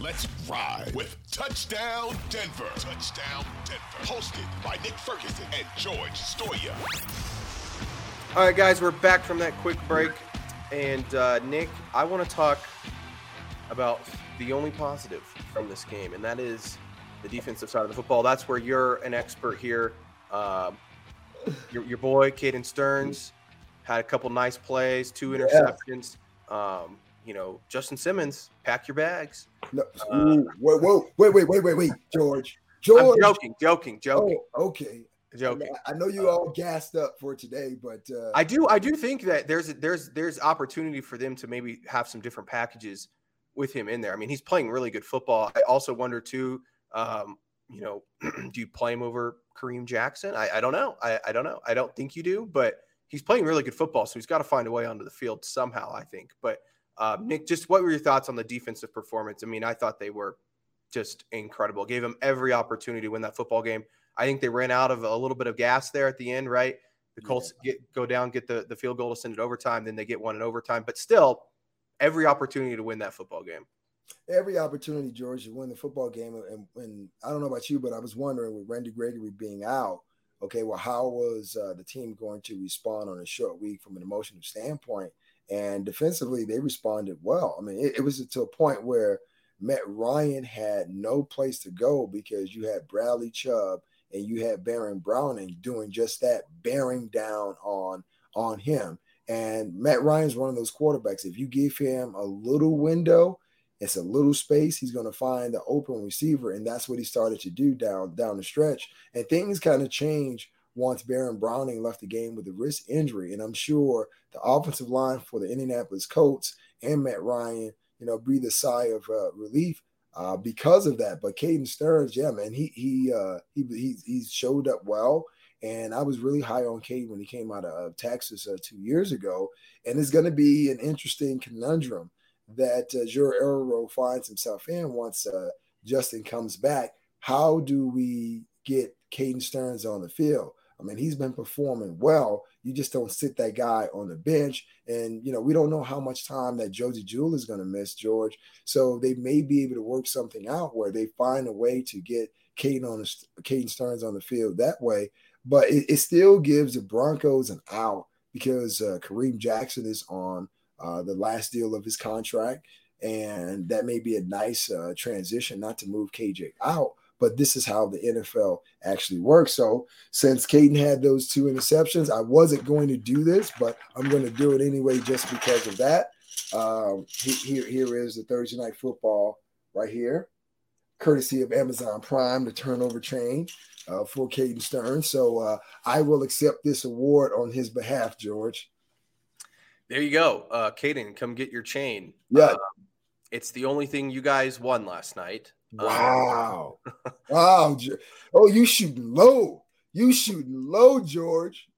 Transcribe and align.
Let's 0.00 0.28
ride 0.48 0.92
with 0.94 1.16
Touchdown 1.32 2.16
Denver. 2.30 2.68
Touchdown 2.76 3.44
Denver. 3.64 3.82
Hosted 4.02 4.46
by 4.62 4.76
Nick 4.84 4.92
Ferguson 4.92 5.44
and 5.46 5.66
George 5.76 6.12
Stoia. 6.12 6.72
All 8.36 8.44
right, 8.44 8.54
guys, 8.54 8.80
we're 8.80 8.92
back 8.92 9.24
from 9.24 9.40
that 9.40 9.54
quick 9.54 9.76
break. 9.88 10.12
And 10.70 11.12
uh, 11.16 11.40
Nick, 11.40 11.68
I 11.94 12.04
want 12.04 12.22
to 12.22 12.30
talk 12.30 12.60
about 13.70 14.00
the 14.38 14.52
only 14.52 14.70
positive 14.70 15.22
from 15.52 15.68
this 15.68 15.84
game, 15.84 16.14
and 16.14 16.22
that 16.22 16.38
is 16.38 16.78
the 17.24 17.28
defensive 17.28 17.68
side 17.68 17.82
of 17.82 17.88
the 17.88 17.94
football. 17.94 18.22
That's 18.22 18.46
where 18.46 18.58
you're 18.58 18.96
an 19.02 19.14
expert 19.14 19.58
here. 19.58 19.94
Um, 20.30 20.76
your, 21.72 21.82
your 21.82 21.98
boy, 21.98 22.30
Caden 22.30 22.64
Sterns, 22.64 23.32
had 23.82 23.98
a 23.98 24.04
couple 24.04 24.30
nice 24.30 24.58
plays, 24.58 25.10
two 25.10 25.30
interceptions. 25.30 26.18
Um, 26.48 26.98
you 27.28 27.34
know, 27.34 27.60
Justin 27.68 27.98
Simmons, 27.98 28.50
pack 28.64 28.88
your 28.88 28.94
bags. 28.94 29.48
No, 29.72 29.82
uh, 30.10 30.36
whoa, 30.58 30.78
whoa, 30.78 31.10
wait, 31.18 31.34
wait, 31.34 31.46
wait, 31.46 31.62
wait, 31.62 31.76
wait, 31.76 31.92
George. 32.10 32.58
George. 32.80 33.02
I'm 33.02 33.22
joking, 33.22 33.54
joking, 33.60 34.00
joking. 34.00 34.40
Oh, 34.54 34.68
okay. 34.68 35.02
Joking. 35.36 35.68
I 35.86 35.92
know 35.92 36.06
you 36.06 36.30
all 36.30 36.48
gassed 36.48 36.96
up 36.96 37.16
for 37.20 37.36
today, 37.36 37.76
but 37.82 38.00
uh, 38.10 38.30
I 38.34 38.44
do, 38.44 38.66
I 38.66 38.78
do 38.78 38.96
think 38.96 39.20
that 39.24 39.46
there's 39.46 39.66
there's 39.74 40.08
there's 40.10 40.40
opportunity 40.40 41.02
for 41.02 41.18
them 41.18 41.36
to 41.36 41.46
maybe 41.46 41.80
have 41.86 42.08
some 42.08 42.22
different 42.22 42.48
packages 42.48 43.08
with 43.54 43.74
him 43.74 43.90
in 43.90 44.00
there. 44.00 44.14
I 44.14 44.16
mean, 44.16 44.30
he's 44.30 44.40
playing 44.40 44.70
really 44.70 44.90
good 44.90 45.04
football. 45.04 45.52
I 45.54 45.60
also 45.68 45.92
wonder 45.92 46.22
too, 46.22 46.62
um, 46.94 47.36
you 47.68 47.82
know, 47.82 48.04
do 48.22 48.58
you 48.58 48.68
play 48.68 48.94
him 48.94 49.02
over 49.02 49.36
Kareem 49.54 49.84
Jackson? 49.84 50.34
I, 50.34 50.48
I 50.54 50.60
don't 50.62 50.72
know. 50.72 50.96
I, 51.02 51.20
I 51.26 51.32
don't 51.32 51.44
know. 51.44 51.60
I 51.66 51.74
don't 51.74 51.94
think 51.94 52.16
you 52.16 52.22
do, 52.22 52.48
but 52.50 52.76
he's 53.08 53.22
playing 53.22 53.44
really 53.44 53.62
good 53.62 53.74
football, 53.74 54.06
so 54.06 54.14
he's 54.14 54.24
got 54.24 54.38
to 54.38 54.44
find 54.44 54.66
a 54.66 54.70
way 54.70 54.86
onto 54.86 55.04
the 55.04 55.10
field 55.10 55.44
somehow. 55.44 55.92
I 55.94 56.04
think, 56.04 56.30
but 56.40 56.60
uh, 56.98 57.16
Nick, 57.20 57.46
just 57.46 57.68
what 57.68 57.82
were 57.82 57.90
your 57.90 57.98
thoughts 57.98 58.28
on 58.28 58.36
the 58.36 58.44
defensive 58.44 58.92
performance? 58.92 59.42
I 59.42 59.46
mean, 59.46 59.64
I 59.64 59.74
thought 59.74 59.98
they 60.00 60.10
were 60.10 60.36
just 60.92 61.24
incredible. 61.32 61.84
Gave 61.84 62.02
them 62.02 62.16
every 62.22 62.52
opportunity 62.52 63.02
to 63.06 63.08
win 63.08 63.22
that 63.22 63.36
football 63.36 63.62
game. 63.62 63.84
I 64.16 64.26
think 64.26 64.40
they 64.40 64.48
ran 64.48 64.70
out 64.70 64.90
of 64.90 65.04
a 65.04 65.16
little 65.16 65.36
bit 65.36 65.46
of 65.46 65.56
gas 65.56 65.90
there 65.90 66.08
at 66.08 66.18
the 66.18 66.30
end, 66.30 66.50
right? 66.50 66.76
The 67.14 67.22
Colts 67.22 67.52
get 67.64 67.78
go 67.92 68.06
down, 68.06 68.30
get 68.30 68.46
the, 68.46 68.64
the 68.68 68.76
field 68.76 68.96
goal 68.96 69.14
to 69.14 69.20
send 69.20 69.34
it 69.34 69.40
overtime, 69.40 69.84
then 69.84 69.96
they 69.96 70.04
get 70.04 70.20
one 70.20 70.36
in 70.36 70.42
overtime. 70.42 70.84
But 70.86 70.98
still, 70.98 71.42
every 72.00 72.26
opportunity 72.26 72.76
to 72.76 72.82
win 72.82 72.98
that 73.00 73.14
football 73.14 73.42
game. 73.42 73.66
Every 74.28 74.58
opportunity, 74.58 75.10
George, 75.10 75.44
to 75.44 75.50
win 75.50 75.68
the 75.68 75.76
football 75.76 76.10
game. 76.10 76.40
And, 76.48 76.66
and 76.76 77.08
I 77.24 77.30
don't 77.30 77.40
know 77.40 77.48
about 77.48 77.68
you, 77.68 77.78
but 77.78 77.92
I 77.92 77.98
was 77.98 78.16
wondering 78.16 78.56
with 78.56 78.68
Randy 78.68 78.90
Gregory 78.90 79.30
being 79.30 79.64
out, 79.64 80.00
okay, 80.42 80.62
well, 80.62 80.78
how 80.78 81.08
was 81.08 81.56
uh, 81.56 81.74
the 81.74 81.84
team 81.84 82.14
going 82.14 82.40
to 82.42 82.60
respond 82.60 83.10
on 83.10 83.18
a 83.18 83.26
short 83.26 83.60
week 83.60 83.82
from 83.82 83.96
an 83.96 84.02
emotional 84.02 84.42
standpoint? 84.42 85.12
And 85.50 85.84
defensively, 85.84 86.44
they 86.44 86.60
responded 86.60 87.18
well. 87.22 87.56
I 87.58 87.62
mean, 87.62 87.78
it, 87.78 87.98
it 87.98 88.00
was 88.02 88.24
to 88.26 88.42
a 88.42 88.46
point 88.46 88.84
where 88.84 89.20
Matt 89.60 89.80
Ryan 89.86 90.44
had 90.44 90.90
no 90.90 91.22
place 91.22 91.58
to 91.60 91.70
go 91.70 92.06
because 92.06 92.54
you 92.54 92.66
had 92.66 92.86
Bradley 92.88 93.30
Chubb 93.30 93.80
and 94.12 94.24
you 94.24 94.46
had 94.46 94.64
Baron 94.64 94.98
Browning 94.98 95.56
doing 95.60 95.90
just 95.90 96.20
that, 96.20 96.42
bearing 96.62 97.08
down 97.08 97.56
on 97.62 98.04
on 98.34 98.58
him. 98.58 98.98
And 99.28 99.74
Matt 99.74 100.02
Ryan's 100.02 100.36
one 100.36 100.48
of 100.48 100.54
those 100.54 100.72
quarterbacks. 100.72 101.24
If 101.24 101.38
you 101.38 101.46
give 101.46 101.76
him 101.76 102.14
a 102.14 102.24
little 102.24 102.78
window, 102.78 103.38
it's 103.80 103.96
a 103.96 104.02
little 104.02 104.34
space, 104.34 104.76
he's 104.76 104.92
going 104.92 105.06
to 105.06 105.12
find 105.12 105.54
the 105.54 105.62
open 105.66 106.02
receiver, 106.02 106.52
and 106.52 106.66
that's 106.66 106.88
what 106.88 106.98
he 106.98 107.04
started 107.04 107.40
to 107.40 107.50
do 107.50 107.74
down 107.74 108.14
down 108.14 108.36
the 108.36 108.42
stretch. 108.42 108.90
And 109.14 109.28
things 109.28 109.60
kind 109.60 109.82
of 109.82 109.90
changed 109.90 110.48
once 110.78 111.02
Baron 111.02 111.36
Browning 111.36 111.82
left 111.82 112.00
the 112.00 112.06
game 112.06 112.34
with 112.34 112.46
a 112.48 112.52
wrist 112.52 112.88
injury. 112.88 113.32
And 113.32 113.42
I'm 113.42 113.52
sure 113.52 114.08
the 114.32 114.40
offensive 114.40 114.88
line 114.88 115.20
for 115.20 115.40
the 115.40 115.50
Indianapolis 115.50 116.06
Colts 116.06 116.54
and 116.82 117.02
Matt 117.02 117.22
Ryan, 117.22 117.72
you 117.98 118.06
know, 118.06 118.18
breathe 118.18 118.44
a 118.44 118.50
sigh 118.50 118.86
of 118.86 119.04
uh, 119.10 119.32
relief 119.32 119.82
uh, 120.16 120.36
because 120.36 120.86
of 120.86 120.98
that. 120.98 121.20
But 121.20 121.36
Caden 121.36 121.66
Sterns, 121.66 122.16
yeah, 122.16 122.30
man, 122.30 122.52
he 122.52 122.72
he 122.74 123.12
uh, 123.12 123.38
he 123.54 123.64
he 123.68 123.96
he 124.04 124.24
showed 124.24 124.68
up 124.68 124.84
well. 124.84 125.24
And 125.60 125.92
I 125.92 126.02
was 126.02 126.20
really 126.20 126.40
high 126.40 126.62
on 126.62 126.80
Caden 126.80 127.08
when 127.08 127.18
he 127.18 127.26
came 127.26 127.50
out 127.50 127.64
of 127.64 127.96
Texas 127.96 128.46
uh, 128.46 128.56
two 128.62 128.78
years 128.78 129.10
ago. 129.10 129.48
And 129.84 129.98
it's 129.98 130.10
going 130.10 130.24
to 130.24 130.30
be 130.30 130.70
an 130.70 130.78
interesting 130.78 131.40
conundrum 131.40 132.10
that 132.56 132.94
uh, 132.94 133.04
Joe 133.06 133.88
finds 133.90 134.28
himself 134.28 134.68
in 134.68 134.92
once 134.92 135.26
uh, 135.26 135.48
Justin 135.84 136.22
comes 136.22 136.56
back. 136.56 136.92
How 137.18 137.58
do 137.60 137.88
we 137.88 138.44
get 138.64 138.96
Caden 139.12 139.42
Sterns 139.42 139.84
on 139.84 140.00
the 140.00 140.08
field? 140.08 140.52
I 140.80 140.84
mean, 140.84 140.96
he's 140.96 141.16
been 141.16 141.32
performing 141.32 141.98
well. 141.98 142.44
You 142.62 142.72
just 142.72 142.92
don't 142.92 143.10
sit 143.10 143.36
that 143.36 143.56
guy 143.56 143.88
on 143.92 144.08
the 144.08 144.16
bench. 144.16 144.66
And, 144.86 145.24
you 145.26 145.32
know, 145.32 145.40
we 145.40 145.52
don't 145.52 145.70
know 145.70 145.82
how 145.82 145.98
much 145.98 146.26
time 146.26 146.56
that 146.58 146.70
Josey 146.70 147.02
Jewell 147.02 147.34
is 147.34 147.44
going 147.44 147.58
to 147.58 147.64
miss, 147.64 147.94
George. 147.94 148.38
So 148.64 148.98
they 148.98 149.14
may 149.14 149.42
be 149.42 149.64
able 149.64 149.74
to 149.74 149.82
work 149.82 150.06
something 150.06 150.48
out 150.48 150.76
where 150.76 150.92
they 150.92 151.06
find 151.18 151.48
a 151.48 151.52
way 151.52 151.82
to 151.88 152.00
get 152.00 152.32
Caden 152.58 152.88
on 152.88 153.00
the, 153.00 153.42
Caden 153.42 153.68
Sterns 153.70 154.04
on 154.04 154.14
the 154.14 154.20
field 154.20 154.58
that 154.58 154.80
way. 154.80 155.10
But 155.44 155.68
it, 155.70 155.86
it 155.88 155.96
still 155.96 156.38
gives 156.38 156.74
the 156.74 156.82
Broncos 156.82 157.50
an 157.50 157.60
out 157.72 158.06
because 158.32 158.80
uh, 158.80 158.98
Kareem 159.00 159.38
Jackson 159.38 159.86
is 159.86 160.04
on 160.08 160.48
uh, 160.78 161.02
the 161.02 161.14
last 161.14 161.52
deal 161.52 161.74
of 161.74 161.84
his 161.84 161.96
contract. 161.96 162.66
And 163.02 163.68
that 163.68 163.84
may 163.84 164.00
be 164.00 164.16
a 164.16 164.22
nice 164.22 164.70
uh, 164.70 164.92
transition, 164.96 165.60
not 165.60 165.78
to 165.78 165.88
move 165.88 166.12
KJ 166.12 166.52
out, 166.62 166.92
but 167.18 167.36
this 167.36 167.56
is 167.56 167.66
how 167.66 167.86
the 167.86 167.98
NFL 167.98 168.58
actually 168.84 169.20
works. 169.20 169.54
So 169.54 169.86
since 170.10 170.46
Caden 170.46 170.76
had 170.76 171.02
those 171.02 171.28
two 171.28 171.44
interceptions, 171.44 172.10
I 172.10 172.20
wasn't 172.20 172.64
going 172.64 172.88
to 172.88 172.96
do 172.96 173.24
this, 173.24 173.52
but 173.58 173.78
I'm 173.96 174.08
going 174.08 174.24
to 174.24 174.30
do 174.30 174.52
it 174.52 174.60
anyway 174.60 175.00
just 175.00 175.30
because 175.30 175.66
of 175.66 175.76
that. 175.78 176.10
Um, 176.52 177.06
here, 177.08 177.66
here 177.66 177.96
is 177.96 178.16
the 178.16 178.22
Thursday 178.22 178.56
night 178.56 178.76
football 178.76 179.38
right 179.74 179.90
here, 179.90 180.28
courtesy 180.98 181.42
of 181.42 181.52
Amazon 181.52 182.00
Prime, 182.00 182.44
the 182.44 182.52
turnover 182.52 183.00
chain 183.00 183.46
uh, 183.86 184.04
for 184.04 184.28
Caden 184.28 184.62
Stern. 184.62 185.02
So 185.02 185.38
uh, 185.38 185.58
I 185.84 186.00
will 186.00 186.22
accept 186.22 186.58
this 186.64 186.84
award 186.84 187.32
on 187.36 187.52
his 187.52 187.68
behalf, 187.68 188.18
George. 188.18 188.70
There 189.88 190.02
you 190.02 190.10
go, 190.10 190.46
uh, 190.50 190.70
Caden. 190.70 191.16
Come 191.16 191.34
get 191.34 191.50
your 191.50 191.62
chain. 191.62 192.12
Yeah, 192.30 192.44
uh, 192.44 192.56
it's 193.30 193.50
the 193.50 193.64
only 193.64 193.86
thing 193.86 194.10
you 194.10 194.20
guys 194.20 194.60
won 194.60 194.84
last 194.84 195.16
night. 195.16 195.52
Wow. 195.72 196.78
wow. 197.28 197.76
Oh, 198.32 198.48
you 198.48 198.66
shooting 198.66 199.14
low. 199.14 199.64
You 199.92 200.12
shooting 200.12 200.54
low, 200.68 201.00
George. 201.00 201.68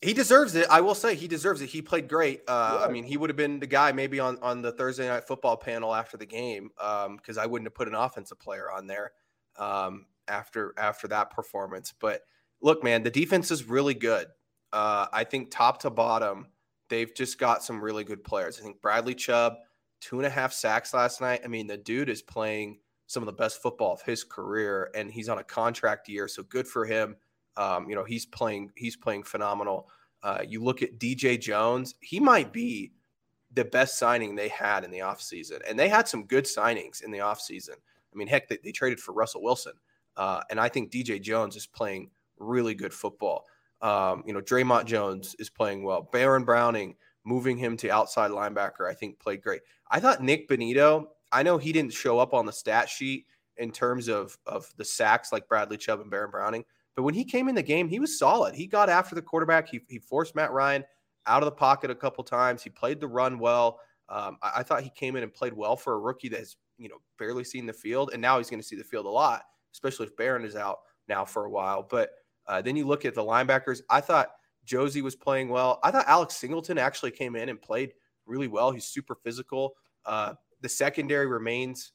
He 0.00 0.12
deserves 0.12 0.54
it. 0.54 0.66
I 0.68 0.82
will 0.82 0.94
say 0.94 1.14
he 1.14 1.28
deserves 1.28 1.62
it. 1.62 1.70
He 1.70 1.80
played 1.80 2.08
great. 2.08 2.42
Uh, 2.46 2.78
yeah. 2.78 2.86
I 2.86 2.90
mean, 2.90 3.04
he 3.04 3.16
would 3.16 3.30
have 3.30 3.38
been 3.38 3.58
the 3.58 3.66
guy 3.66 3.90
maybe 3.92 4.20
on, 4.20 4.38
on 4.42 4.60
the 4.60 4.70
Thursday 4.70 5.08
night 5.08 5.26
football 5.26 5.56
panel 5.56 5.94
after 5.94 6.18
the 6.18 6.26
game 6.26 6.70
because 6.76 7.38
um, 7.38 7.42
I 7.42 7.46
wouldn't 7.46 7.66
have 7.66 7.74
put 7.74 7.88
an 7.88 7.94
offensive 7.94 8.38
player 8.38 8.70
on 8.70 8.86
there 8.86 9.12
um, 9.58 10.06
after 10.28 10.74
after 10.76 11.08
that 11.08 11.30
performance. 11.30 11.94
But 11.98 12.20
look, 12.60 12.84
man, 12.84 13.02
the 13.02 13.10
defense 13.10 13.50
is 13.50 13.66
really 13.66 13.94
good. 13.94 14.26
Uh, 14.74 15.06
I 15.10 15.24
think 15.24 15.50
top 15.50 15.80
to 15.82 15.90
bottom, 15.90 16.48
they've 16.90 17.14
just 17.14 17.38
got 17.38 17.62
some 17.62 17.82
really 17.82 18.04
good 18.04 18.24
players. 18.24 18.60
I 18.60 18.62
think 18.62 18.82
Bradley 18.82 19.14
Chubb, 19.14 19.54
two 20.02 20.18
and 20.18 20.26
a 20.26 20.30
half 20.30 20.52
sacks 20.52 20.92
last 20.92 21.22
night. 21.22 21.40
I 21.44 21.48
mean, 21.48 21.66
the 21.66 21.78
dude 21.78 22.10
is 22.10 22.20
playing 22.20 22.78
some 23.06 23.22
of 23.22 23.26
the 23.26 23.32
best 23.32 23.60
football 23.60 23.92
of 23.92 24.02
his 24.02 24.24
career, 24.24 24.90
and 24.94 25.10
he's 25.10 25.28
on 25.28 25.38
a 25.38 25.44
contract 25.44 26.08
year, 26.08 26.28
so 26.28 26.42
good 26.44 26.66
for 26.66 26.84
him. 26.84 27.16
Um, 27.56 27.88
you 27.88 27.94
know, 27.94 28.04
he's 28.04 28.26
playing 28.26 28.72
he's 28.76 28.96
playing 28.96 29.22
phenomenal. 29.22 29.88
Uh, 30.22 30.42
you 30.46 30.62
look 30.62 30.82
at 30.82 30.98
DJ 30.98 31.38
Jones, 31.38 31.94
he 32.00 32.18
might 32.18 32.52
be 32.52 32.92
the 33.54 33.64
best 33.64 33.98
signing 33.98 34.34
they 34.34 34.48
had 34.48 34.84
in 34.84 34.90
the 34.90 34.98
offseason. 34.98 35.60
And 35.68 35.78
they 35.78 35.88
had 35.88 36.08
some 36.08 36.24
good 36.24 36.44
signings 36.44 37.02
in 37.02 37.10
the 37.10 37.18
offseason. 37.18 37.74
I 37.74 38.16
mean, 38.16 38.28
heck, 38.28 38.48
they, 38.48 38.58
they 38.62 38.72
traded 38.72 39.00
for 39.00 39.12
Russell 39.12 39.42
Wilson. 39.42 39.74
Uh, 40.16 40.40
and 40.50 40.60
I 40.60 40.68
think 40.68 40.90
DJ 40.90 41.20
Jones 41.20 41.56
is 41.56 41.66
playing 41.66 42.10
really 42.38 42.74
good 42.74 42.92
football. 42.92 43.46
Um, 43.80 44.24
you 44.26 44.32
know, 44.32 44.40
Dre'Mont 44.40 44.86
Jones 44.86 45.36
is 45.38 45.50
playing 45.50 45.82
well. 45.82 46.08
Baron 46.12 46.44
Browning, 46.44 46.96
moving 47.24 47.56
him 47.56 47.76
to 47.78 47.90
outside 47.90 48.30
linebacker, 48.30 48.88
I 48.88 48.94
think 48.94 49.18
played 49.18 49.42
great. 49.42 49.62
I 49.90 50.00
thought 50.00 50.22
Nick 50.22 50.48
Bonitto, 50.48 51.06
I 51.34 51.42
know 51.42 51.58
he 51.58 51.72
didn't 51.72 51.92
show 51.92 52.18
up 52.18 52.32
on 52.32 52.46
the 52.46 52.52
stat 52.52 52.88
sheet 52.88 53.26
in 53.56 53.70
terms 53.70 54.08
of 54.08 54.38
of 54.46 54.72
the 54.76 54.84
sacks 54.84 55.32
like 55.32 55.48
Bradley 55.48 55.76
Chubb 55.76 56.00
and 56.00 56.10
Baron 56.10 56.30
Browning, 56.30 56.64
but 56.96 57.02
when 57.02 57.14
he 57.14 57.24
came 57.24 57.48
in 57.48 57.54
the 57.54 57.62
game, 57.62 57.88
he 57.88 57.98
was 57.98 58.18
solid. 58.18 58.54
He 58.54 58.66
got 58.66 58.88
after 58.88 59.14
the 59.14 59.22
quarterback. 59.22 59.68
He 59.68 59.80
he 59.88 59.98
forced 59.98 60.34
Matt 60.34 60.52
Ryan 60.52 60.84
out 61.26 61.42
of 61.42 61.46
the 61.46 61.52
pocket 61.52 61.90
a 61.90 61.94
couple 61.94 62.22
times. 62.24 62.62
He 62.62 62.70
played 62.70 63.00
the 63.00 63.08
run 63.08 63.38
well. 63.38 63.80
Um, 64.08 64.36
I, 64.42 64.52
I, 64.56 64.62
thought 64.62 64.82
he 64.82 64.90
came 64.90 65.16
in 65.16 65.22
and 65.22 65.32
played 65.32 65.54
well 65.54 65.76
for 65.76 65.94
a 65.94 65.98
rookie 65.98 66.28
that 66.28 66.38
has 66.38 66.56
you 66.76 66.88
know 66.88 66.98
barely 67.18 67.44
seen 67.44 67.66
the 67.66 67.72
field, 67.72 68.10
and 68.12 68.20
now 68.20 68.38
he's 68.38 68.50
going 68.50 68.60
to 68.60 68.66
see 68.66 68.76
the 68.76 68.84
field 68.84 69.06
a 69.06 69.10
lot, 69.10 69.42
especially 69.72 70.06
if 70.06 70.16
Baron 70.16 70.44
is 70.44 70.56
out 70.56 70.80
now 71.08 71.24
for 71.24 71.46
a 71.46 71.50
while. 71.50 71.82
But 71.82 72.10
uh, 72.46 72.60
then 72.62 72.76
you 72.76 72.86
look 72.86 73.04
at 73.04 73.14
the 73.14 73.22
linebackers. 73.22 73.80
I 73.90 74.00
thought 74.00 74.28
Josey 74.64 75.02
was 75.02 75.16
playing 75.16 75.48
well. 75.48 75.80
I 75.82 75.90
thought 75.90 76.06
Alex 76.06 76.36
Singleton 76.36 76.78
actually 76.78 77.10
came 77.10 77.34
in 77.34 77.48
and 77.48 77.60
played 77.60 77.92
really 78.26 78.48
well. 78.48 78.70
He's 78.70 78.86
super 78.86 79.14
physical. 79.14 79.74
Uh, 80.04 80.34
the 80.64 80.68
secondary 80.70 81.26
remains, 81.26 81.92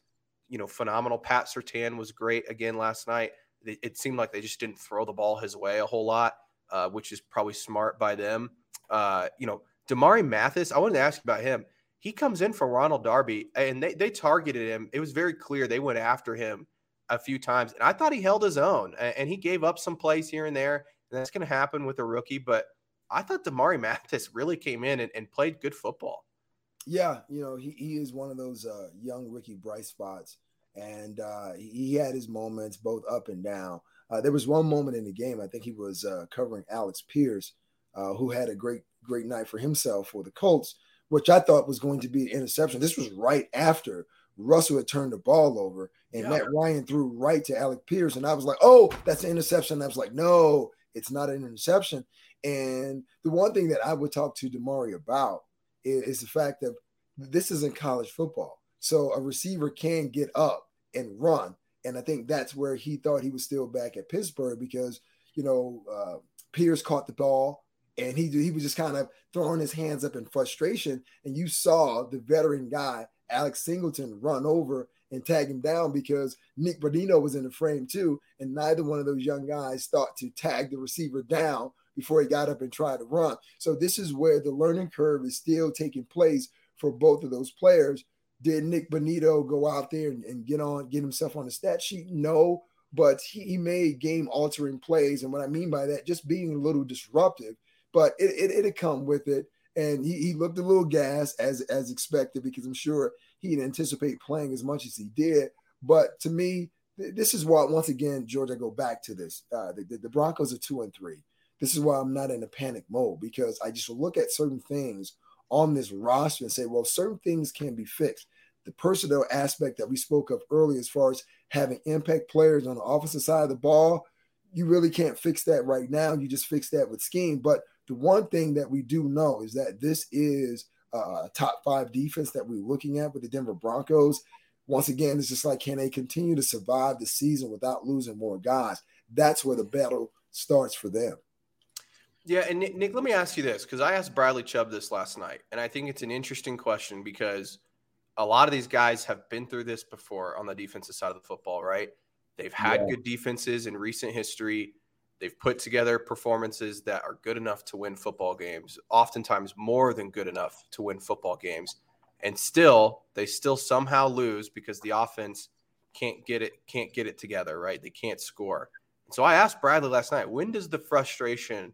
you 0.48 0.60
know, 0.60 0.68
phenomenal. 0.68 1.18
Pat 1.18 1.48
Surtain 1.48 1.98
was 1.98 2.12
great 2.12 2.48
again 2.52 2.78
last 2.78 3.08
night. 3.08 3.32
It, 3.66 3.80
it 3.82 3.98
seemed 3.98 4.16
like 4.16 4.32
they 4.32 4.42
just 4.42 4.60
didn't 4.60 4.78
throw 4.78 5.06
the 5.06 5.12
ball 5.12 5.38
his 5.38 5.58
way 5.58 5.80
a 5.80 5.86
whole 5.88 6.06
lot, 6.06 6.36
uh, 6.72 6.88
which 6.88 7.12
is 7.12 7.20
probably 7.20 7.54
smart 7.54 7.98
by 7.98 8.14
them. 8.14 8.52
Uh, 8.88 9.28
you 9.40 9.48
know, 9.48 9.64
Damari 9.90 10.24
Mathis, 10.24 10.72
I 10.72 10.78
wanted 10.78 10.94
to 10.94 11.00
ask 11.00 11.24
about 11.24 11.42
him. 11.42 11.66
He 11.98 12.12
comes 12.12 12.42
in 12.42 12.54
for 12.54 12.68
Ronald 12.68 13.04
Darby, 13.04 13.50
and 13.56 13.82
they, 13.82 13.96
they 13.96 14.12
targeted 14.12 14.70
him. 14.70 14.88
It 14.94 15.00
was 15.00 15.14
very 15.14 15.34
clear 15.34 15.68
they 15.68 15.80
went 15.80 15.98
after 15.98 16.36
him 16.36 16.68
a 17.10 17.18
few 17.18 17.40
times, 17.40 17.74
and 17.74 17.82
I 17.82 17.92
thought 17.92 18.14
he 18.14 18.22
held 18.22 18.44
his 18.44 18.60
own. 18.60 18.94
And 19.00 19.28
he 19.28 19.36
gave 19.36 19.64
up 19.64 19.80
some 19.80 19.96
plays 19.96 20.30
here 20.30 20.46
and 20.46 20.56
there, 20.56 20.86
and 21.10 21.20
that's 21.20 21.32
going 21.32 21.42
to 21.42 21.52
happen 21.52 21.88
with 21.88 21.98
a 21.98 22.06
rookie. 22.06 22.38
But 22.38 22.66
I 23.10 23.24
thought 23.24 23.44
Damari 23.44 23.80
Mathis 23.80 24.30
really 24.36 24.58
came 24.58 24.84
in 24.84 25.00
and, 25.00 25.12
and 25.16 25.32
played 25.32 25.60
good 25.60 25.74
football. 25.74 26.24
Yeah, 26.86 27.20
you 27.30 27.42
know, 27.42 27.56
he, 27.56 27.72
he 27.72 27.98
is 27.98 28.14
one 28.14 28.32
of 28.32 28.38
those 28.38 28.66
uh, 28.66 28.90
young 29.02 29.30
Ricky 29.30 29.56
bright 29.56 29.86
spots, 29.86 30.38
and 30.76 31.20
uh, 31.20 31.54
he 31.58 31.96
had 31.96 32.16
his 32.16 32.28
moments 32.28 32.78
both 32.78 33.04
up 33.10 33.28
and 33.28 33.44
down. 33.44 33.82
Uh, 34.10 34.22
there 34.22 34.32
was 34.32 34.48
one 34.48 34.66
moment 34.66 34.98
in 34.98 35.06
the 35.06 35.12
game, 35.12 35.40
I 35.40 35.48
think 35.48 35.64
he 35.64 35.72
was 35.72 36.04
uh, 36.04 36.26
covering 36.32 36.64
Alec 36.70 36.96
Pierce, 37.08 37.54
uh, 37.96 38.14
who 38.14 38.32
had 38.32 38.50
a 38.50 38.56
great, 38.56 38.82
great 39.04 39.26
night 39.26 39.48
for 39.48 39.60
himself 39.60 40.10
for 40.10 40.24
the 40.24 40.32
Colts, 40.32 40.76
which 41.10 41.30
I 41.30 41.40
thought 41.40 41.68
was 41.68 41.80
going 41.80 42.00
to 42.02 42.08
be 42.08 42.24
an 42.24 42.30
interception. 42.30 42.80
This 42.80 42.98
was 42.98 43.12
right 43.12 43.48
after 43.54 44.08
Russell 44.38 44.78
had 44.78 44.88
turned 44.88 45.12
the 45.12 45.18
ball 45.18 45.60
over, 45.60 45.92
and 46.14 46.24
yeah. 46.24 46.30
Matt 46.30 46.52
Ryan 46.54 46.86
threw 46.86 47.08
right 47.10 47.44
to 47.46 47.58
Alec 47.58 47.86
Pierce, 47.86 48.16
and 48.16 48.26
I 48.26 48.34
was 48.34 48.46
like, 48.46 48.58
"Oh, 48.62 48.90
that's 49.06 49.24
an 49.24 49.32
interception." 49.32 49.82
I 49.82 49.88
was 49.88 49.98
like, 49.98 50.14
"No, 50.14 50.72
it's 50.96 51.12
not 51.12 51.30
an 51.30 51.44
interception." 51.44 52.06
And 52.44 53.04
the 53.24 53.32
one 53.32 53.54
thing 53.54 53.68
that 53.70 53.86
I 53.86 53.94
would 53.94 54.14
talk 54.14 54.36
to 54.38 54.50
Damari 54.50 54.96
about 54.96 55.44
is, 55.84 56.22
the 56.22 56.28
fact 56.28 56.62
that 56.62 56.76
this 57.18 57.52
isn't 57.52 57.76
college 57.76 58.10
football. 58.10 58.62
So 58.80 59.14
a 59.14 59.20
receiver 59.20 59.70
can 59.70 60.10
get 60.10 60.30
up 60.36 60.68
and 60.94 61.20
run. 61.20 61.56
And 61.86 61.98
I 61.98 62.02
think 62.02 62.28
that's 62.28 62.56
where 62.56 62.76
he 62.76 62.98
thought 62.98 63.22
he 63.22 63.30
was 63.30 63.44
still 63.44 63.68
back 63.68 63.98
at 63.98 64.10
Pittsburgh 64.10 64.60
because, 64.60 65.02
you 65.36 65.44
know, 65.44 65.84
uh, 65.92 66.18
Pierce 66.52 66.82
caught 66.82 67.08
the 67.08 67.14
ball 67.14 67.64
and 67.98 68.18
he, 68.18 68.28
he 68.28 68.52
was 68.52 68.64
just 68.64 68.78
kind 68.78 68.98
of 68.98 69.10
throwing 69.34 69.60
his 69.60 69.74
hands 69.74 70.04
up 70.04 70.16
in 70.16 70.26
frustration. 70.26 71.04
And 71.26 71.38
you 71.38 71.48
saw 71.48 72.08
the 72.08 72.20
veteran 72.20 72.70
guy, 72.70 73.08
Alex 73.30 73.64
Singleton, 73.64 74.20
run 74.22 74.46
over 74.46 74.90
and 75.12 75.26
tag 75.26 75.50
him 75.50 75.62
down 75.62 75.92
because 75.92 76.38
Nick 76.58 76.80
Bonitto 76.80 77.22
was 77.22 77.36
in 77.36 77.44
the 77.44 77.52
frame 77.52 77.88
too. 77.88 78.20
And 78.40 78.54
neither 78.54 78.84
one 78.84 79.00
of 79.00 79.06
those 79.06 79.24
young 79.24 79.48
guys 79.48 79.88
thought 79.88 80.16
to 80.18 80.30
tag 80.30 80.72
the 80.72 80.78
receiver 80.78 81.24
down 81.24 81.72
before 82.00 82.22
he 82.22 82.28
got 82.28 82.50
up 82.50 82.62
and 82.62 82.72
tried 82.72 82.98
to 82.98 83.04
run. 83.04 83.36
So 83.58 83.76
this 83.76 84.00
is 84.00 84.14
where 84.14 84.40
the 84.40 84.52
learning 84.52 84.90
curve 84.90 85.26
is 85.26 85.36
still 85.36 85.72
taking 85.72 86.06
place 86.06 86.48
for 86.78 86.92
both 86.92 87.24
of 87.24 87.32
those 87.32 87.52
players. 87.52 88.06
Did 88.42 88.64
Nick 88.64 88.90
Bonitto 88.90 89.46
go 89.46 89.68
out 89.68 89.92
there 89.92 90.10
and, 90.10 90.24
and 90.24 90.46
get 90.46 90.62
on, 90.62 90.88
get 90.88 91.02
himself 91.02 91.36
on 91.36 91.46
the 91.46 91.52
stat 91.52 91.82
sheet? 91.82 92.08
No, 92.10 92.64
but 92.94 93.20
he, 93.22 93.44
he 93.44 93.58
made 93.58 94.00
game 94.00 94.30
altering 94.32 94.80
plays. 94.80 95.24
And 95.24 95.34
what 95.34 95.42
I 95.42 95.48
mean 95.48 95.70
by 95.70 95.86
that, 95.88 96.08
just 96.08 96.26
being 96.26 96.54
a 96.56 96.58
little 96.58 96.86
disruptive, 96.86 97.56
but 97.94 98.14
it, 98.18 98.32
it, 98.52 98.52
it'd 98.60 98.78
come 98.78 99.06
with 99.06 99.28
it. 99.28 99.48
And 99.76 100.06
he, 100.06 100.14
he 100.14 100.34
looked 100.34 100.58
a 100.58 100.64
little 100.64 100.86
gas 100.86 101.36
as, 101.36 101.62
as 101.62 101.92
expected 101.92 102.44
because 102.44 102.66
I'm 102.66 102.74
sure 102.74 103.12
he 103.40 103.50
didn't 103.50 103.66
anticipate 103.66 104.22
playing 104.22 104.54
as 104.54 104.64
much 104.64 104.86
as 104.86 104.96
he 104.96 105.10
did. 105.16 105.50
But 105.84 106.20
to 106.22 106.30
me, 106.30 106.70
this 106.98 107.34
is 107.34 107.46
why, 107.46 107.64
once 107.66 107.90
again, 107.90 108.26
George, 108.26 108.52
I 108.52 108.56
go 108.56 108.72
back 108.72 109.02
to 109.04 109.14
this. 109.14 109.44
Uh, 109.54 109.72
the, 109.74 109.98
the 110.02 110.10
Broncos 110.10 110.54
are 110.54 110.58
two 110.58 110.82
and 110.82 110.94
three. 110.94 111.24
This 111.60 111.74
is 111.74 111.80
why 111.80 112.00
I'm 112.00 112.14
not 112.14 112.32
in 112.32 112.44
a 112.44 112.48
panic 112.48 112.86
mode 112.90 113.20
because 113.20 113.60
I 113.64 113.72
just 113.72 113.90
look 113.90 114.18
at 114.18 114.32
certain 114.32 114.60
things 114.60 115.14
on 115.50 115.74
this 115.74 115.92
roster 115.92 116.46
and 116.46 116.52
say, 116.52 116.66
well, 116.66 116.86
certain 116.86 117.20
things 117.24 117.52
can 117.52 117.76
be 117.76 117.86
fixed. 117.86 118.28
The 118.66 118.72
personnel 118.74 119.26
aspect 119.32 119.78
that 119.78 119.90
we 119.90 119.96
spoke 119.96 120.30
of 120.30 120.42
earlier, 120.52 120.80
as 120.80 120.90
far 120.90 121.12
as 121.12 121.24
having 121.50 121.80
impact 121.86 122.30
players 122.30 122.68
on 122.68 122.76
the 122.76 122.82
offensive 122.82 123.22
side 123.22 123.44
of 123.44 123.50
the 123.50 123.56
ball, 123.56 124.06
you 124.54 124.66
really 124.66 124.90
can't 124.90 125.18
fix 125.18 125.44
that 125.44 125.66
right 125.66 125.90
now. 125.90 126.14
You 126.14 126.28
just 126.28 126.48
fix 126.48 126.70
that 126.70 126.90
with 126.90 127.02
scheme. 127.02 127.40
But 127.40 127.62
the 127.88 127.96
one 127.96 128.28
thing 128.28 128.54
that 128.56 128.70
we 128.70 128.82
do 128.82 129.10
know 129.10 129.42
is 129.42 129.54
that 129.54 129.80
this 129.82 130.08
is 130.12 130.66
a 130.94 131.30
top 131.34 131.62
five 131.64 131.92
defense 131.92 132.32
that 132.32 132.48
we're 132.48 132.66
looking 132.66 133.00
at 133.00 133.14
with 133.14 133.24
the 133.24 133.30
Denver 133.30 133.54
Broncos. 133.54 134.22
Once 134.68 134.88
again, 134.88 135.18
it's 135.18 135.30
just 135.30 135.46
like, 135.46 135.60
can 135.60 135.78
they 135.78 135.90
continue 135.90 136.36
to 136.36 136.44
survive 136.44 137.00
the 137.00 137.06
season 137.06 137.50
without 137.50 137.86
losing 137.86 138.18
more 138.18 138.38
guys? 138.38 138.82
That's 139.12 139.44
where 139.44 139.56
the 139.56 139.64
battle 139.64 140.12
starts 140.32 140.76
for 140.76 140.90
them. 140.90 141.16
Yeah, 142.30 142.46
and 142.48 142.60
Nick, 142.60 142.76
Nick 142.76 142.94
let 142.94 143.04
me 143.04 143.12
ask 143.12 143.38
you 143.38 143.44
this 143.44 143.64
because 143.64 143.82
I 143.82 143.94
asked 143.94 144.14
Bradley 144.14 144.44
Chubb 144.44 144.70
this 144.70 144.92
last 144.92 145.18
night, 145.18 145.42
and 145.52 145.60
I 145.60 145.68
think 145.68 145.90
it's 145.90 146.04
an 146.04 146.12
interesting 146.12 146.58
question 146.58 147.02
because 147.02 147.58
a 148.18 148.26
lot 148.26 148.48
of 148.48 148.52
these 148.52 148.68
guys 148.68 149.04
have 149.06 149.28
been 149.30 149.48
through 149.48 149.64
this 149.64 149.84
before 149.84 150.38
on 150.38 150.46
the 150.46 150.54
defensive 150.54 150.94
side 150.94 151.10
of 151.10 151.16
the 151.16 151.28
football, 151.28 151.64
right? 151.64 151.90
They've 152.38 152.54
had 152.54 152.82
yeah. 152.82 152.90
good 152.92 153.04
defenses 153.04 153.66
in 153.66 153.76
recent 153.76 154.14
history. 154.14 154.74
They've 155.20 155.38
put 155.40 155.58
together 155.58 155.98
performances 155.98 156.84
that 156.84 157.02
are 157.02 157.18
good 157.24 157.36
enough 157.36 157.66
to 157.66 157.78
win 157.78 157.96
football 157.96 158.36
games, 158.36 158.78
oftentimes 158.92 159.56
more 159.58 159.96
than 159.96 160.12
good 160.12 160.28
enough 160.28 160.64
to 160.74 160.84
win 160.84 161.00
football 161.00 161.36
games. 161.36 161.78
And 162.20 162.38
still, 162.38 163.06
they 163.16 163.26
still 163.26 163.58
somehow 163.58 164.08
lose 164.08 164.50
because 164.50 164.80
the 164.82 164.92
offense 164.92 165.50
can't 165.96 166.24
get 166.28 166.44
it 166.44 166.54
can't 166.68 166.94
get 166.94 167.08
it 167.08 167.18
together, 167.18 167.60
right? 167.60 167.82
They 167.82 167.90
can't 167.90 168.22
score. 168.22 168.70
so 169.12 169.24
I 169.24 169.34
asked 169.34 169.62
Bradley 169.62 169.90
last 169.90 170.12
night, 170.12 170.30
when 170.30 170.52
does 170.52 170.70
the 170.70 170.78
frustration 170.78 171.74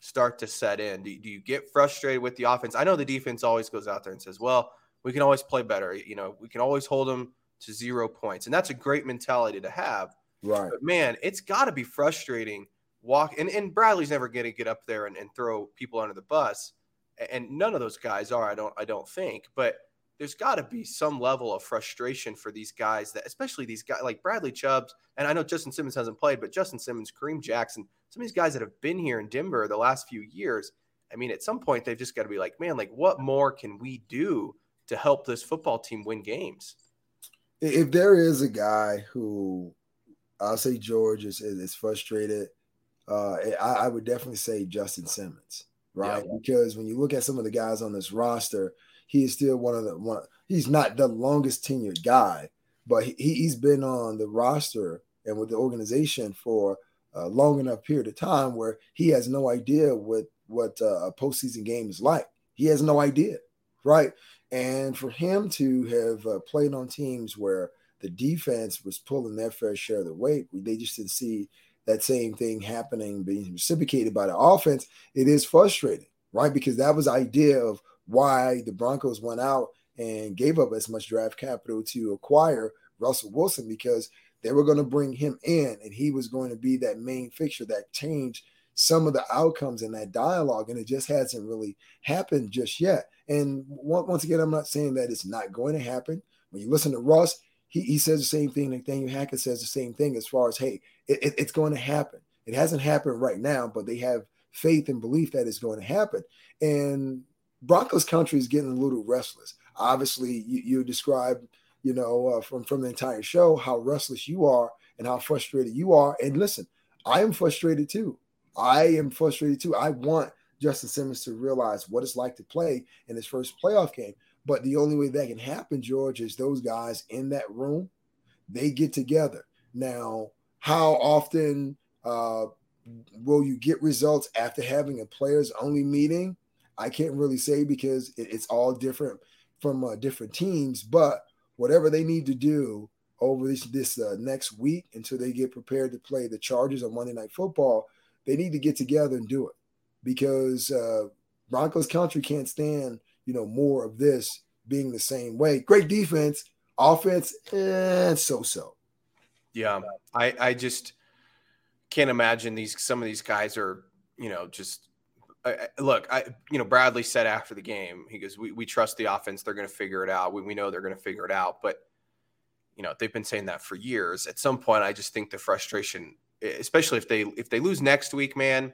start 0.00 0.38
to 0.40 0.46
set 0.46 0.80
in? 0.80 1.02
Do, 1.02 1.16
do 1.18 1.28
you 1.28 1.40
get 1.40 1.70
frustrated 1.72 2.22
with 2.22 2.36
the 2.36 2.44
offense? 2.44 2.74
I 2.74 2.84
know 2.84 2.96
the 2.96 3.04
defense 3.04 3.44
always 3.44 3.68
goes 3.68 3.86
out 3.86 4.02
there 4.02 4.12
and 4.12 4.20
says, 4.20 4.40
well, 4.40 4.72
we 5.04 5.12
can 5.12 5.22
always 5.22 5.42
play 5.42 5.62
better. 5.62 5.94
You 5.94 6.16
know, 6.16 6.36
we 6.40 6.48
can 6.48 6.60
always 6.60 6.86
hold 6.86 7.08
them 7.08 7.32
to 7.60 7.72
zero 7.72 8.08
points. 8.08 8.46
And 8.46 8.54
that's 8.54 8.70
a 8.70 8.74
great 8.74 9.06
mentality 9.06 9.60
to 9.60 9.70
have. 9.70 10.14
Right. 10.42 10.70
But 10.70 10.82
man, 10.82 11.16
it's 11.22 11.40
got 11.40 11.66
to 11.66 11.72
be 11.72 11.84
frustrating 11.84 12.66
walk. 13.02 13.38
And, 13.38 13.48
and 13.50 13.74
Bradley's 13.74 14.10
never 14.10 14.28
going 14.28 14.44
to 14.44 14.52
get 14.52 14.66
up 14.66 14.86
there 14.86 15.06
and, 15.06 15.16
and 15.16 15.30
throw 15.34 15.66
people 15.76 16.00
under 16.00 16.14
the 16.14 16.22
bus. 16.22 16.72
And 17.30 17.50
none 17.50 17.74
of 17.74 17.80
those 17.80 17.98
guys 17.98 18.32
are, 18.32 18.50
I 18.50 18.54
don't, 18.54 18.72
I 18.78 18.86
don't 18.86 19.08
think. 19.08 19.44
But 19.54 19.76
there's 20.18 20.34
got 20.34 20.56
to 20.56 20.62
be 20.62 20.84
some 20.84 21.20
level 21.20 21.54
of 21.54 21.62
frustration 21.62 22.34
for 22.34 22.50
these 22.52 22.72
guys 22.72 23.12
that, 23.12 23.26
especially 23.26 23.66
these 23.66 23.82
guys 23.82 24.00
like 24.02 24.22
Bradley 24.22 24.52
Chubbs. 24.52 24.94
And 25.16 25.28
I 25.28 25.32
know 25.32 25.42
Justin 25.42 25.72
Simmons 25.72 25.94
hasn't 25.94 26.18
played, 26.18 26.40
but 26.40 26.52
Justin 26.52 26.78
Simmons, 26.78 27.12
Kareem 27.12 27.42
Jackson, 27.42 27.86
some 28.10 28.20
of 28.20 28.24
these 28.24 28.34
guys 28.34 28.52
that 28.52 28.62
have 28.62 28.80
been 28.80 28.98
here 28.98 29.20
in 29.20 29.28
Denver 29.28 29.66
the 29.68 29.76
last 29.76 30.08
few 30.08 30.20
years, 30.20 30.72
I 31.12 31.16
mean, 31.16 31.30
at 31.30 31.42
some 31.42 31.60
point 31.60 31.84
they've 31.84 31.96
just 31.96 32.14
got 32.14 32.24
to 32.24 32.28
be 32.28 32.38
like, 32.38 32.58
man, 32.60 32.76
like 32.76 32.90
what 32.90 33.20
more 33.20 33.52
can 33.52 33.78
we 33.78 34.02
do 34.08 34.54
to 34.88 34.96
help 34.96 35.24
this 35.24 35.42
football 35.42 35.78
team 35.78 36.02
win 36.04 36.22
games? 36.22 36.74
If 37.60 37.90
there 37.90 38.16
is 38.16 38.42
a 38.42 38.48
guy 38.48 39.04
who 39.12 39.72
I'll 40.40 40.56
say 40.56 40.78
George 40.78 41.24
is, 41.24 41.40
is 41.40 41.74
frustrated, 41.74 42.48
uh, 43.08 43.36
I, 43.60 43.72
I, 43.84 43.88
would 43.88 44.04
definitely 44.04 44.36
say 44.36 44.64
Justin 44.64 45.06
Simmons, 45.06 45.64
right? 45.94 46.24
Yeah. 46.24 46.32
Because 46.40 46.76
when 46.76 46.86
you 46.86 46.98
look 46.98 47.12
at 47.12 47.24
some 47.24 47.38
of 47.38 47.44
the 47.44 47.50
guys 47.50 47.82
on 47.82 47.92
this 47.92 48.12
roster, 48.12 48.72
he 49.06 49.24
is 49.24 49.34
still 49.34 49.56
one 49.56 49.74
of 49.74 49.84
the 49.84 49.98
one. 49.98 50.22
He's 50.46 50.68
not 50.68 50.96
the 50.96 51.08
longest 51.08 51.64
tenured 51.64 52.02
guy, 52.04 52.50
but 52.86 53.04
he, 53.04 53.14
he's 53.18 53.56
been 53.56 53.82
on 53.84 54.16
the 54.18 54.28
roster 54.28 55.02
and 55.26 55.36
with 55.36 55.50
the 55.50 55.56
organization 55.56 56.32
for 56.32 56.78
a 57.14 57.28
long 57.28 57.60
enough 57.60 57.82
period 57.82 58.06
of 58.06 58.16
time 58.16 58.54
where 58.54 58.78
he 58.94 59.08
has 59.08 59.28
no 59.28 59.50
idea 59.50 59.94
what 59.94 60.24
what 60.46 60.76
uh, 60.82 61.06
a 61.06 61.12
postseason 61.12 61.64
game 61.64 61.88
is 61.88 62.00
like. 62.00 62.26
He 62.54 62.66
has 62.66 62.82
no 62.82 63.00
idea, 63.00 63.36
right? 63.84 64.12
And 64.52 64.96
for 64.96 65.10
him 65.10 65.48
to 65.50 65.84
have 65.84 66.26
uh, 66.26 66.40
played 66.40 66.74
on 66.74 66.88
teams 66.88 67.36
where 67.36 67.70
the 68.00 68.10
defense 68.10 68.84
was 68.84 68.98
pulling 68.98 69.36
their 69.36 69.50
fair 69.50 69.76
share 69.76 70.00
of 70.00 70.06
the 70.06 70.12
weight, 70.12 70.48
they 70.52 70.76
just 70.76 70.96
didn't 70.96 71.10
see 71.10 71.48
that 71.86 72.02
same 72.02 72.34
thing 72.34 72.60
happening, 72.60 73.22
being 73.22 73.52
reciprocated 73.52 74.12
by 74.12 74.26
the 74.26 74.36
offense. 74.36 74.86
It 75.14 75.28
is 75.28 75.44
frustrating, 75.44 76.08
right? 76.32 76.52
Because 76.52 76.76
that 76.78 76.94
was 76.94 77.04
the 77.04 77.12
idea 77.12 77.58
of 77.58 77.80
why 78.06 78.62
the 78.66 78.72
Broncos 78.72 79.20
went 79.20 79.40
out 79.40 79.68
and 79.98 80.36
gave 80.36 80.58
up 80.58 80.72
as 80.74 80.88
much 80.88 81.08
draft 81.08 81.36
capital 81.36 81.82
to 81.84 82.12
acquire 82.12 82.72
Russell 82.98 83.30
Wilson 83.32 83.68
because 83.68 84.10
they 84.42 84.52
were 84.52 84.64
going 84.64 84.78
to 84.78 84.84
bring 84.84 85.12
him 85.12 85.38
in, 85.42 85.76
and 85.82 85.92
he 85.92 86.10
was 86.10 86.28
going 86.28 86.50
to 86.50 86.56
be 86.56 86.76
that 86.78 86.98
main 86.98 87.30
fixture 87.30 87.64
that 87.66 87.92
changed 87.92 88.44
some 88.74 89.06
of 89.06 89.12
the 89.12 89.24
outcomes 89.30 89.82
in 89.82 89.92
that 89.92 90.12
dialogue. 90.12 90.70
And 90.70 90.78
it 90.78 90.86
just 90.86 91.08
hasn't 91.08 91.46
really 91.46 91.76
happened 92.02 92.50
just 92.50 92.80
yet. 92.80 93.10
And 93.28 93.64
once 93.68 94.24
again, 94.24 94.40
I'm 94.40 94.50
not 94.50 94.66
saying 94.66 94.94
that 94.94 95.10
it's 95.10 95.26
not 95.26 95.52
going 95.52 95.74
to 95.74 95.80
happen, 95.80 96.22
When 96.50 96.62
you 96.62 96.70
listen 96.70 96.92
to 96.92 96.98
Russ, 96.98 97.38
he, 97.68 97.82
he 97.82 97.98
says 97.98 98.20
the 98.20 98.26
same 98.26 98.50
thing. 98.50 98.70
Nathaniel 98.70 99.10
Hackett 99.10 99.40
says 99.40 99.60
the 99.60 99.66
same 99.66 99.94
thing 99.94 100.16
as 100.16 100.26
far 100.26 100.48
as, 100.48 100.58
hey, 100.58 100.80
it, 101.06 101.22
it, 101.22 101.34
it's 101.38 101.52
going 101.52 101.72
to 101.72 101.78
happen. 101.78 102.20
It 102.46 102.54
hasn't 102.54 102.82
happened 102.82 103.20
right 103.20 103.38
now, 103.38 103.70
but 103.72 103.86
they 103.86 103.98
have 103.98 104.22
faith 104.52 104.88
and 104.88 105.00
belief 105.00 105.32
that 105.32 105.46
it's 105.46 105.58
going 105.58 105.78
to 105.78 105.86
happen. 105.86 106.22
And 106.60 107.22
Broncos 107.62 108.04
country 108.04 108.38
is 108.38 108.48
getting 108.48 108.72
a 108.72 108.74
little 108.74 109.04
restless. 109.04 109.54
Obviously, 109.76 110.42
you, 110.46 110.62
you 110.64 110.84
described, 110.84 111.46
you 111.82 111.94
know, 111.94 112.28
uh, 112.28 112.40
from 112.40 112.64
from 112.64 112.82
the 112.82 112.88
entire 112.88 113.22
show 113.22 113.56
how 113.56 113.78
restless 113.78 114.28
you 114.28 114.44
are 114.46 114.70
and 114.98 115.06
how 115.06 115.18
frustrated 115.18 115.74
you 115.74 115.92
are. 115.92 116.16
And 116.22 116.36
listen, 116.36 116.66
I 117.06 117.22
am 117.22 117.32
frustrated 117.32 117.88
too. 117.88 118.18
I 118.56 118.84
am 118.88 119.10
frustrated 119.10 119.60
too. 119.60 119.74
I 119.74 119.90
want 119.90 120.32
Justin 120.60 120.88
Simmons 120.88 121.24
to 121.24 121.32
realize 121.32 121.88
what 121.88 122.02
it's 122.02 122.16
like 122.16 122.36
to 122.36 122.44
play 122.44 122.84
in 123.08 123.16
his 123.16 123.26
first 123.26 123.54
playoff 123.62 123.94
game. 123.94 124.14
But 124.46 124.62
the 124.62 124.76
only 124.76 124.96
way 124.96 125.08
that 125.08 125.28
can 125.28 125.38
happen, 125.38 125.82
George, 125.82 126.20
is 126.20 126.36
those 126.36 126.60
guys 126.60 127.04
in 127.08 127.30
that 127.30 127.50
room, 127.50 127.88
they 128.48 128.70
get 128.70 128.92
together. 128.92 129.44
Now, 129.74 130.28
how 130.58 130.94
often 130.94 131.76
uh, 132.04 132.46
will 133.12 133.44
you 133.44 133.56
get 133.56 133.82
results 133.82 134.28
after 134.38 134.62
having 134.62 135.00
a 135.00 135.06
players 135.06 135.52
only 135.60 135.84
meeting? 135.84 136.36
I 136.76 136.88
can't 136.88 137.14
really 137.14 137.36
say 137.36 137.64
because 137.64 138.10
it, 138.16 138.32
it's 138.32 138.46
all 138.46 138.72
different 138.72 139.20
from 139.60 139.84
uh, 139.84 139.96
different 139.96 140.32
teams. 140.32 140.82
But 140.82 141.24
whatever 141.60 141.90
they 141.90 142.02
need 142.02 142.24
to 142.24 142.34
do 142.34 142.88
over 143.20 143.46
this 143.46 143.64
this 143.64 144.00
uh, 144.00 144.16
next 144.18 144.58
week 144.58 144.86
until 144.94 145.18
they 145.18 145.30
get 145.30 145.52
prepared 145.52 145.92
to 145.92 145.98
play 145.98 146.26
the 146.26 146.38
Chargers 146.38 146.82
on 146.82 146.94
Monday 146.94 147.12
Night 147.12 147.30
Football, 147.32 147.86
they 148.26 148.34
need 148.34 148.52
to 148.52 148.58
get 148.58 148.76
together 148.76 149.18
and 149.18 149.28
do 149.28 149.46
it 149.46 149.54
because 150.02 150.70
uh, 150.70 151.08
Broncos 151.50 151.86
country 151.86 152.22
can't 152.22 152.48
stand 152.48 152.98
you 153.26 153.34
know 153.34 153.44
more 153.44 153.84
of 153.84 153.98
this 153.98 154.40
being 154.68 154.90
the 154.90 154.98
same 154.98 155.36
way. 155.36 155.60
Great 155.60 155.86
defense, 155.86 156.44
offense, 156.78 157.34
and 157.52 157.60
eh, 157.60 158.14
so 158.14 158.40
so. 158.40 158.74
Yeah, 159.52 159.80
I 160.14 160.34
I 160.40 160.54
just 160.54 160.94
can't 161.90 162.08
imagine 162.08 162.54
these 162.54 162.80
some 162.80 163.02
of 163.02 163.04
these 163.04 163.20
guys 163.20 163.58
are 163.58 163.84
you 164.16 164.30
know 164.30 164.46
just 164.46 164.88
I, 165.44 165.68
look, 165.78 166.06
I 166.10 166.24
you 166.50 166.58
know 166.58 166.64
Bradley 166.64 167.02
said 167.02 167.26
after 167.26 167.54
the 167.54 167.62
game, 167.62 168.04
he 168.10 168.18
goes, 168.18 168.36
"We, 168.36 168.52
we 168.52 168.66
trust 168.66 168.96
the 168.96 169.06
offense; 169.06 169.42
they're 169.42 169.54
going 169.54 169.68
to 169.68 169.72
figure 169.72 170.04
it 170.04 170.10
out. 170.10 170.32
We, 170.32 170.42
we 170.42 170.54
know 170.54 170.70
they're 170.70 170.82
going 170.82 170.94
to 170.94 171.00
figure 171.00 171.24
it 171.24 171.32
out." 171.32 171.62
But 171.62 171.76
you 172.76 172.82
know 172.82 172.94
they've 172.98 173.12
been 173.12 173.24
saying 173.24 173.46
that 173.46 173.62
for 173.62 173.74
years. 173.76 174.26
At 174.26 174.38
some 174.38 174.58
point, 174.58 174.82
I 174.82 174.92
just 174.92 175.14
think 175.14 175.30
the 175.30 175.38
frustration, 175.38 176.16
especially 176.42 176.98
if 176.98 177.08
they 177.08 177.22
if 177.22 177.48
they 177.48 177.58
lose 177.58 177.80
next 177.80 178.12
week, 178.12 178.36
man, 178.36 178.72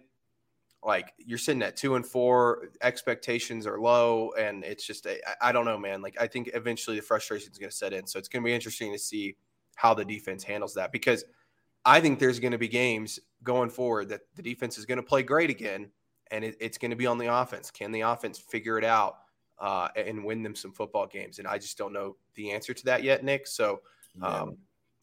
like 0.82 1.12
you're 1.18 1.38
sitting 1.38 1.62
at 1.62 1.76
two 1.76 1.94
and 1.94 2.04
four, 2.04 2.70
expectations 2.82 3.64
are 3.64 3.80
low, 3.80 4.32
and 4.36 4.64
it's 4.64 4.84
just 4.84 5.06
I, 5.06 5.18
I 5.40 5.52
don't 5.52 5.66
know, 5.66 5.78
man. 5.78 6.02
Like 6.02 6.20
I 6.20 6.26
think 6.26 6.50
eventually 6.52 6.96
the 6.96 7.02
frustration 7.02 7.52
is 7.52 7.58
going 7.58 7.70
to 7.70 7.76
set 7.76 7.92
in. 7.92 8.08
So 8.08 8.18
it's 8.18 8.28
going 8.28 8.42
to 8.42 8.46
be 8.46 8.54
interesting 8.54 8.92
to 8.92 8.98
see 8.98 9.36
how 9.76 9.94
the 9.94 10.04
defense 10.04 10.42
handles 10.42 10.74
that 10.74 10.90
because 10.90 11.24
I 11.84 12.00
think 12.00 12.18
there's 12.18 12.40
going 12.40 12.52
to 12.52 12.58
be 12.58 12.66
games 12.66 13.20
going 13.44 13.70
forward 13.70 14.08
that 14.08 14.22
the 14.34 14.42
defense 14.42 14.78
is 14.78 14.86
going 14.86 14.96
to 14.96 15.02
play 15.02 15.22
great 15.22 15.50
again 15.50 15.90
and 16.30 16.44
it, 16.44 16.56
it's 16.60 16.78
going 16.78 16.90
to 16.90 16.96
be 16.96 17.06
on 17.06 17.18
the 17.18 17.32
offense. 17.32 17.70
Can 17.70 17.92
the 17.92 18.02
offense 18.02 18.38
figure 18.38 18.78
it 18.78 18.84
out 18.84 19.18
uh, 19.58 19.88
and 19.96 20.24
win 20.24 20.42
them 20.42 20.54
some 20.54 20.72
football 20.72 21.06
games? 21.06 21.38
And 21.38 21.48
I 21.48 21.58
just 21.58 21.78
don't 21.78 21.92
know 21.92 22.16
the 22.34 22.52
answer 22.52 22.74
to 22.74 22.84
that 22.86 23.02
yet, 23.02 23.24
Nick. 23.24 23.46
So 23.46 23.80
um, 24.22 24.56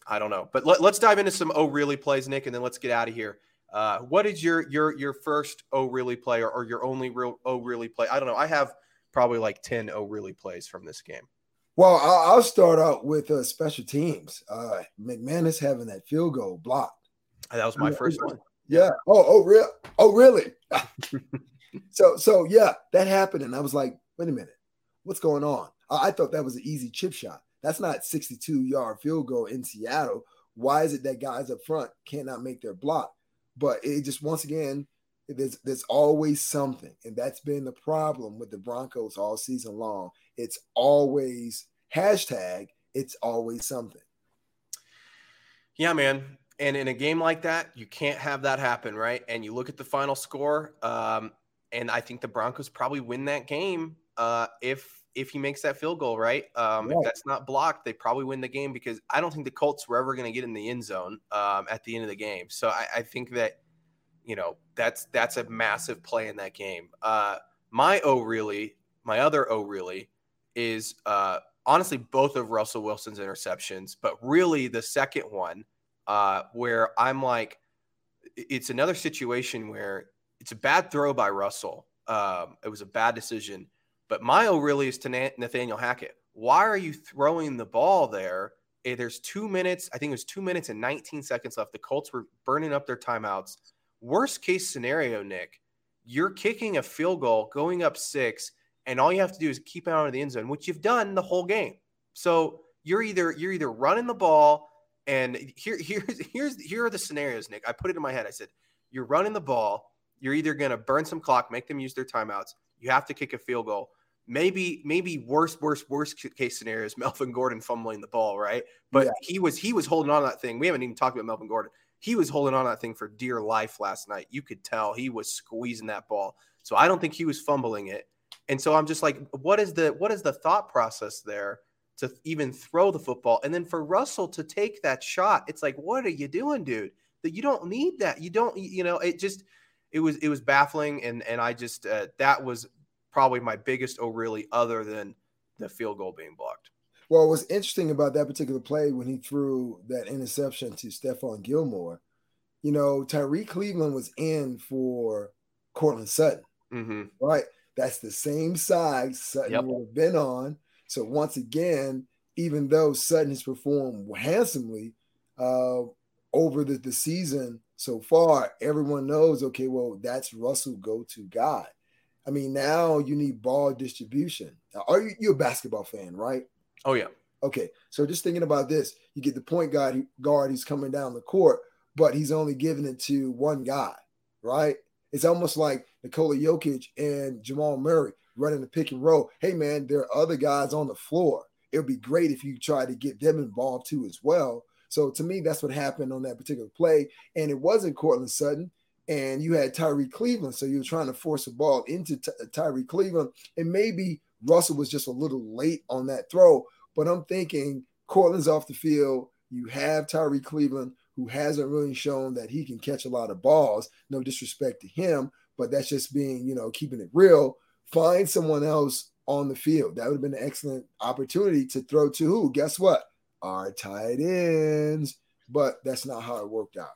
I 0.07 0.19
don't 0.19 0.29
know. 0.29 0.49
But 0.51 0.65
let, 0.65 0.81
us 0.81 0.99
dive 0.99 1.19
into 1.19 1.31
some 1.31 1.51
oh 1.55 1.65
really 1.65 1.97
plays, 1.97 2.27
Nick, 2.27 2.45
and 2.45 2.53
then 2.53 2.61
let's 2.61 2.77
get 2.77 2.91
out 2.91 3.07
of 3.07 3.15
here. 3.15 3.39
Uh, 3.71 3.99
what 3.99 4.25
is 4.25 4.43
your 4.43 4.69
your 4.69 4.95
your 4.97 5.13
first 5.13 5.63
oh 5.71 5.85
really 5.85 6.15
play 6.15 6.43
or, 6.43 6.51
or 6.51 6.63
your 6.63 6.85
only 6.85 7.09
real 7.09 7.39
oh 7.45 7.57
really 7.57 7.87
play? 7.87 8.07
I 8.07 8.19
don't 8.19 8.27
know. 8.27 8.35
I 8.35 8.45
have 8.45 8.73
probably 9.11 9.39
like 9.39 9.61
ten 9.63 9.89
oh 9.89 10.03
really 10.03 10.33
plays 10.33 10.67
from 10.67 10.85
this 10.85 11.01
game. 11.01 11.27
Well, 11.75 11.95
I'll 11.95 12.43
start 12.43 12.77
out 12.77 13.03
with 13.03 13.31
uh, 13.31 13.43
special 13.43 13.83
teams. 13.83 14.43
Uh, 14.47 14.81
McManus 15.01 15.59
having 15.59 15.87
that 15.87 16.07
field 16.07 16.35
goal 16.35 16.59
blocked. 16.61 17.09
That 17.51 17.65
was 17.65 17.77
my 17.77 17.91
first 17.91 18.23
one. 18.23 18.37
Yeah. 18.67 18.89
Oh, 19.07 19.23
oh, 19.27 19.43
real? 19.43 19.67
Oh, 19.97 20.11
really? 20.13 20.53
so, 21.91 22.15
so 22.17 22.45
yeah, 22.45 22.73
that 22.91 23.07
happened, 23.07 23.43
and 23.43 23.55
I 23.55 23.59
was 23.59 23.73
like, 23.73 23.97
wait 24.17 24.29
a 24.29 24.31
minute, 24.31 24.55
what's 25.03 25.19
going 25.19 25.43
on? 25.43 25.69
I, 25.89 26.07
I 26.07 26.11
thought 26.11 26.31
that 26.31 26.43
was 26.43 26.55
an 26.55 26.63
easy 26.65 26.89
chip 26.89 27.13
shot. 27.13 27.41
That's 27.61 27.79
not 27.79 28.03
62 28.03 28.63
yard 28.63 28.99
field 29.01 29.27
goal 29.27 29.45
in 29.45 29.63
Seattle. 29.63 30.23
Why 30.55 30.83
is 30.83 30.93
it 30.93 31.03
that 31.03 31.21
guys 31.21 31.49
up 31.49 31.65
front 31.65 31.91
cannot 32.05 32.43
make 32.43 32.61
their 32.61 32.73
block? 32.73 33.13
But 33.57 33.79
it 33.83 34.01
just 34.03 34.21
once 34.21 34.43
again, 34.43 34.87
there's 35.29 35.57
there's 35.63 35.83
always 35.83 36.41
something, 36.41 36.93
and 37.05 37.15
that's 37.15 37.39
been 37.39 37.63
the 37.63 37.71
problem 37.71 38.37
with 38.37 38.51
the 38.51 38.57
Broncos 38.57 39.17
all 39.17 39.37
season 39.37 39.77
long. 39.77 40.09
It's 40.37 40.59
always 40.75 41.65
hashtag. 41.95 42.67
It's 42.93 43.15
always 43.21 43.65
something. 43.65 44.01
Yeah, 45.77 45.93
man 45.93 46.37
and 46.59 46.77
in 46.77 46.87
a 46.87 46.93
game 46.93 47.19
like 47.19 47.41
that, 47.43 47.71
you 47.75 47.85
can't 47.85 48.17
have 48.19 48.43
that 48.43 48.59
happen, 48.59 48.95
right? 48.95 49.23
And 49.27 49.43
you 49.43 49.53
look 49.53 49.69
at 49.69 49.77
the 49.77 49.83
final 49.83 50.15
score, 50.15 50.75
um, 50.81 51.31
and 51.71 51.89
I 51.89 52.01
think 52.01 52.21
the 52.21 52.27
Broncos 52.27 52.69
probably 52.69 52.99
win 52.99 53.25
that 53.25 53.47
game 53.47 53.95
uh, 54.17 54.47
if 54.61 55.03
if 55.15 55.29
he 55.29 55.37
makes 55.37 55.61
that 55.61 55.77
field 55.77 55.99
goal, 55.99 56.17
right? 56.17 56.45
Um, 56.55 56.91
If 56.91 56.97
that's 57.03 57.25
not 57.25 57.45
blocked, 57.45 57.85
they 57.85 57.93
probably 57.93 58.23
win 58.23 58.41
the 58.41 58.47
game 58.47 58.73
because 58.73 58.99
I 59.11 59.21
don't 59.21 59.31
think 59.31 59.45
the 59.45 59.51
Colts 59.51 59.87
were 59.87 59.97
ever 59.97 60.15
going 60.15 60.25
to 60.25 60.31
get 60.31 60.43
in 60.43 60.53
the 60.53 60.69
end 60.69 60.83
zone 60.83 61.19
um, 61.31 61.67
at 61.69 61.83
the 61.83 61.95
end 61.95 62.03
of 62.03 62.09
the 62.09 62.15
game. 62.15 62.47
So 62.49 62.69
I, 62.69 62.87
I, 62.95 63.01
think 63.03 63.31
that 63.31 63.59
you 64.25 64.35
know 64.35 64.57
that's 64.75 65.05
that's 65.11 65.37
a 65.37 65.47
massive 65.49 66.01
play 66.01 66.29
in 66.29 66.35
that 66.37 66.53
game. 66.53 66.89
Uh, 67.01 67.37
my 67.69 68.01
oh 68.03 68.21
really, 68.21 68.75
my 69.03 69.19
other 69.19 69.51
oh 69.51 69.61
really 69.61 70.09
is 70.55 70.95
uh, 71.05 71.39
honestly 71.65 71.97
both 71.97 72.35
of 72.35 72.49
Russell 72.49 72.81
Wilson's 72.83 73.19
interceptions, 73.19 73.95
but 73.99 74.17
really 74.21 74.67
the 74.67 74.81
second 74.81 75.23
one 75.29 75.63
uh, 76.07 76.43
where 76.53 76.99
I'm 76.99 77.21
like, 77.21 77.57
it's 78.35 78.69
another 78.69 78.95
situation 78.95 79.69
where 79.69 80.07
it's 80.39 80.51
a 80.51 80.55
bad 80.55 80.91
throw 80.91 81.13
by 81.13 81.29
Russell. 81.29 81.87
Um, 82.07 82.57
it 82.63 82.69
was 82.69 82.81
a 82.81 82.85
bad 82.85 83.15
decision. 83.15 83.67
But 84.09 84.21
Mayo 84.21 84.57
really 84.57 84.87
is 84.87 84.97
to 84.99 85.09
Nathaniel 85.09 85.77
Hackett. 85.77 86.15
Why 86.33 86.59
are 86.65 86.77
you 86.77 86.93
throwing 86.93 87.57
the 87.57 87.65
ball 87.65 88.07
there? 88.07 88.53
Eh, 88.85 88.95
there's 88.95 89.19
two 89.19 89.47
minutes. 89.47 89.89
I 89.93 89.97
think 89.97 90.09
it 90.09 90.13
was 90.13 90.25
two 90.25 90.41
minutes 90.41 90.69
and 90.69 90.81
19 90.81 91.23
seconds 91.23 91.57
left. 91.57 91.71
The 91.71 91.79
Colts 91.79 92.11
were 92.11 92.27
burning 92.45 92.73
up 92.73 92.85
their 92.85 92.97
timeouts. 92.97 93.57
Worst 94.01 94.41
case 94.41 94.69
scenario, 94.69 95.23
Nick, 95.23 95.61
you're 96.03 96.31
kicking 96.31 96.77
a 96.77 96.83
field 96.83 97.21
goal, 97.21 97.49
going 97.53 97.83
up 97.83 97.95
six, 97.95 98.51
and 98.85 98.99
all 98.99 99.13
you 99.13 99.21
have 99.21 99.31
to 99.31 99.39
do 99.39 99.49
is 99.49 99.59
keep 99.59 99.87
it 99.87 99.91
out 99.91 100.05
of 100.05 100.11
the 100.11 100.21
end 100.21 100.31
zone, 100.31 100.49
which 100.49 100.67
you've 100.67 100.81
done 100.81 101.15
the 101.15 101.21
whole 101.21 101.45
game. 101.45 101.75
So 102.13 102.61
you're 102.83 103.01
either 103.01 103.31
you're 103.31 103.53
either 103.53 103.71
running 103.71 104.07
the 104.07 104.13
ball 104.13 104.69
and 105.07 105.35
here, 105.55 105.77
here's 105.79 106.19
here's 106.31 106.61
here 106.61 106.85
are 106.85 106.89
the 106.89 106.97
scenarios, 106.97 107.49
Nick. 107.49 107.63
I 107.67 107.71
put 107.71 107.89
it 107.91 107.95
in 107.95 108.01
my 108.01 108.11
head. 108.11 108.25
I 108.25 108.31
said, 108.31 108.49
you're 108.91 109.05
running 109.05 109.33
the 109.33 109.41
ball. 109.41 109.91
You're 110.19 110.33
either 110.33 110.53
going 110.53 110.71
to 110.71 110.77
burn 110.77 111.03
some 111.03 111.19
clock, 111.19 111.51
make 111.51 111.67
them 111.67 111.79
use 111.79 111.93
their 111.93 112.05
timeouts. 112.05 112.53
You 112.79 112.89
have 112.91 113.05
to 113.07 113.13
kick 113.13 113.33
a 113.33 113.37
field 113.37 113.65
goal. 113.65 113.89
Maybe, 114.25 114.81
maybe 114.85 115.17
worst, 115.17 115.61
worst, 115.61 115.89
worst 115.89 116.25
case 116.37 116.57
scenario 116.57 116.85
is 116.85 116.97
Melvin 116.97 117.33
Gordon 117.33 117.59
fumbling 117.59 117.99
the 117.99 118.07
ball, 118.07 118.39
right? 118.39 118.63
But 118.91 119.07
yeah. 119.07 119.11
he 119.21 119.39
was 119.39 119.57
he 119.57 119.73
was 119.73 119.85
holding 119.85 120.11
on 120.11 120.21
to 120.21 120.29
that 120.29 120.41
thing. 120.41 120.59
We 120.59 120.67
haven't 120.67 120.83
even 120.83 120.95
talked 120.95 121.17
about 121.17 121.25
Melvin 121.25 121.49
Gordon. 121.49 121.71
He 121.99 122.15
was 122.15 122.29
holding 122.29 122.53
on 122.53 122.63
to 122.65 122.69
that 122.69 122.79
thing 122.79 122.93
for 122.93 123.09
dear 123.09 123.41
life 123.41 123.79
last 123.81 124.07
night. 124.07 124.27
You 124.29 124.41
could 124.41 124.63
tell 124.63 124.93
he 124.93 125.09
was 125.09 125.33
squeezing 125.33 125.87
that 125.87 126.07
ball. 126.07 126.37
So 126.61 126.77
I 126.77 126.87
don't 126.87 127.01
think 127.01 127.13
he 127.13 127.25
was 127.25 127.41
fumbling 127.41 127.87
it. 127.87 128.07
And 128.47 128.59
so 128.59 128.75
I'm 128.75 128.85
just 128.85 129.03
like, 129.03 129.19
what 129.31 129.59
is 129.59 129.73
the 129.73 129.89
what 129.89 130.11
is 130.11 130.21
the 130.21 130.33
thought 130.33 130.69
process 130.69 131.21
there? 131.21 131.59
To 132.03 132.13
even 132.23 132.51
throw 132.51 132.91
the 132.91 132.99
football. 132.99 133.39
And 133.43 133.53
then 133.53 133.65
for 133.65 133.83
Russell 133.83 134.27
to 134.29 134.43
take 134.43 134.81
that 134.81 135.01
shot, 135.01 135.45
it's 135.47 135.63
like, 135.63 135.75
what 135.75 136.05
are 136.05 136.09
you 136.09 136.27
doing, 136.27 136.63
dude? 136.63 136.91
That 137.23 137.33
you 137.33 137.41
don't 137.41 137.67
need 137.67 137.99
that. 137.99 138.21
You 138.21 138.29
don't, 138.29 138.57
you 138.57 138.83
know, 138.83 138.97
it 138.97 139.17
just, 139.19 139.43
it 139.91 139.99
was, 139.99 140.17
it 140.17 140.27
was 140.27 140.41
baffling. 140.41 141.03
And, 141.03 141.23
and 141.23 141.39
I 141.39 141.53
just, 141.53 141.85
uh, 141.85 142.07
that 142.17 142.43
was 142.43 142.67
probably 143.11 143.39
my 143.39 143.55
biggest, 143.55 143.97
oh, 144.01 144.09
really, 144.09 144.47
other 144.51 144.83
than 144.83 145.15
the 145.59 145.69
field 145.69 145.97
goal 145.97 146.13
being 146.17 146.35
blocked. 146.37 146.69
Well, 147.09 147.29
what's 147.29 147.43
interesting 147.43 147.91
about 147.91 148.13
that 148.15 148.27
particular 148.27 148.59
play 148.59 148.91
when 148.91 149.07
he 149.07 149.17
threw 149.17 149.79
that 149.87 150.07
interception 150.07 150.73
to 150.73 150.87
Stephon 150.87 151.41
Gilmore, 151.43 152.01
you 152.61 152.71
know, 152.71 153.03
Tyrie 153.03 153.45
Cleveland 153.45 153.93
was 153.93 154.11
in 154.17 154.57
for 154.57 155.31
Courtland 155.73 156.09
Sutton, 156.09 156.43
mm-hmm. 156.73 157.03
right? 157.21 157.43
That's 157.77 157.99
the 157.99 158.11
same 158.11 158.55
side 158.55 159.15
Sutton 159.15 159.51
yep. 159.51 159.63
would 159.63 159.87
have 159.87 159.93
been 159.93 160.15
on 160.15 160.57
so 160.93 161.03
once 161.03 161.37
again, 161.37 162.05
even 162.35 162.67
though 162.67 162.93
Sutton 162.93 163.29
has 163.29 163.41
performed 163.41 164.15
handsomely 164.15 164.93
uh, 165.39 165.81
over 166.31 166.63
the, 166.63 166.77
the 166.77 166.91
season 166.91 167.61
so 167.77 167.99
far, 167.99 168.53
everyone 168.61 169.07
knows, 169.07 169.41
okay, 169.41 169.67
well, 169.67 169.99
that's 170.01 170.35
Russell 170.35 170.77
go-to 170.77 171.23
guy. 171.23 171.65
I 172.27 172.29
mean, 172.29 172.53
now 172.53 172.99
you 172.99 173.15
need 173.15 173.41
ball 173.41 173.73
distribution. 173.73 174.55
Now, 174.73 174.83
are 174.87 175.01
you 175.01 175.11
you're 175.19 175.33
a 175.33 175.35
basketball 175.35 175.83
fan, 175.83 176.15
right? 176.15 176.43
Oh 176.85 176.93
yeah. 176.93 177.07
Okay, 177.41 177.69
so 177.89 178.05
just 178.05 178.23
thinking 178.23 178.43
about 178.43 178.69
this, 178.69 178.93
you 179.15 179.21
get 179.21 179.33
the 179.35 179.41
point 179.41 179.71
guard 179.71 180.05
guard 180.21 180.51
he's 180.51 180.63
coming 180.63 180.91
down 180.91 181.15
the 181.15 181.21
court, 181.21 181.59
but 181.95 182.13
he's 182.13 182.31
only 182.31 182.53
giving 182.53 182.85
it 182.85 182.99
to 182.99 183.31
one 183.31 183.63
guy, 183.63 183.95
right? 184.43 184.75
It's 185.11 185.25
almost 185.25 185.57
like 185.57 185.87
Nikola 186.03 186.37
Jokic 186.37 186.85
and 186.97 187.43
Jamal 187.43 187.77
Murray 187.77 188.13
running 188.35 188.61
the 188.61 188.67
pick 188.67 188.91
and 188.91 189.03
roll. 189.03 189.29
Hey, 189.39 189.53
man, 189.53 189.87
there 189.87 189.99
are 189.99 190.15
other 190.17 190.37
guys 190.37 190.73
on 190.73 190.87
the 190.87 190.95
floor. 190.95 191.43
it 191.71 191.77
would 191.77 191.87
be 191.87 191.97
great 191.97 192.31
if 192.31 192.43
you 192.43 192.57
try 192.57 192.85
to 192.85 192.95
get 192.95 193.19
them 193.19 193.39
involved 193.39 193.87
too 193.87 194.05
as 194.05 194.19
well. 194.21 194.63
So 194.89 195.09
to 195.11 195.23
me, 195.23 195.41
that's 195.41 195.63
what 195.63 195.71
happened 195.71 196.13
on 196.13 196.21
that 196.21 196.37
particular 196.37 196.69
play. 196.77 197.09
And 197.35 197.49
it 197.49 197.59
wasn't 197.59 197.95
Courtland 197.95 198.29
Sutton. 198.29 198.69
And 199.07 199.41
you 199.41 199.53
had 199.53 199.73
Tyrie 199.73 200.07
Cleveland. 200.07 200.55
So 200.55 200.65
you 200.67 200.77
were 200.77 200.83
trying 200.83 201.07
to 201.07 201.13
force 201.13 201.47
a 201.47 201.51
ball 201.51 201.83
into 201.87 202.17
Ty- 202.17 202.31
uh, 202.41 202.45
Tyrie 202.53 202.83
Cleveland. 202.83 203.31
And 203.57 203.71
maybe 203.71 204.21
Russell 204.45 204.77
was 204.77 204.89
just 204.89 205.07
a 205.07 205.11
little 205.11 205.55
late 205.55 205.83
on 205.89 206.05
that 206.07 206.29
throw. 206.29 206.63
But 206.95 207.07
I'm 207.07 207.25
thinking 207.25 207.83
Courtland's 208.07 208.47
off 208.47 208.67
the 208.67 208.73
field. 208.75 209.29
You 209.49 209.65
have 209.65 210.07
Tyrie 210.07 210.39
Cleveland, 210.39 210.93
who 211.15 211.27
hasn't 211.27 211.69
really 211.69 211.95
shown 211.95 212.35
that 212.35 212.51
he 212.51 212.63
can 212.63 212.77
catch 212.79 213.05
a 213.05 213.09
lot 213.09 213.31
of 213.31 213.41
balls. 213.41 213.89
No 214.09 214.21
disrespect 214.21 214.81
to 214.81 214.87
him, 214.87 215.31
but 215.57 215.71
that's 215.71 215.89
just 215.89 216.13
being, 216.13 216.47
you 216.47 216.53
know, 216.55 216.69
keeping 216.71 217.01
it 217.01 217.09
real. 217.13 217.57
Find 217.93 218.27
someone 218.27 218.63
else 218.63 219.11
on 219.27 219.47
the 219.47 219.55
field. 219.55 219.95
That 219.95 220.07
would 220.07 220.15
have 220.15 220.21
been 220.21 220.33
an 220.33 220.43
excellent 220.43 220.85
opportunity 220.99 221.65
to 221.67 221.81
throw 221.81 222.09
to 222.09 222.25
who? 222.25 222.51
Guess 222.51 222.79
what? 222.79 223.03
Our 223.41 223.71
tight 223.71 224.19
ends. 224.19 225.17
But 225.47 225.75
that's 225.83 226.05
not 226.05 226.23
how 226.23 226.37
it 226.37 226.49
worked 226.49 226.77
out. 226.77 226.95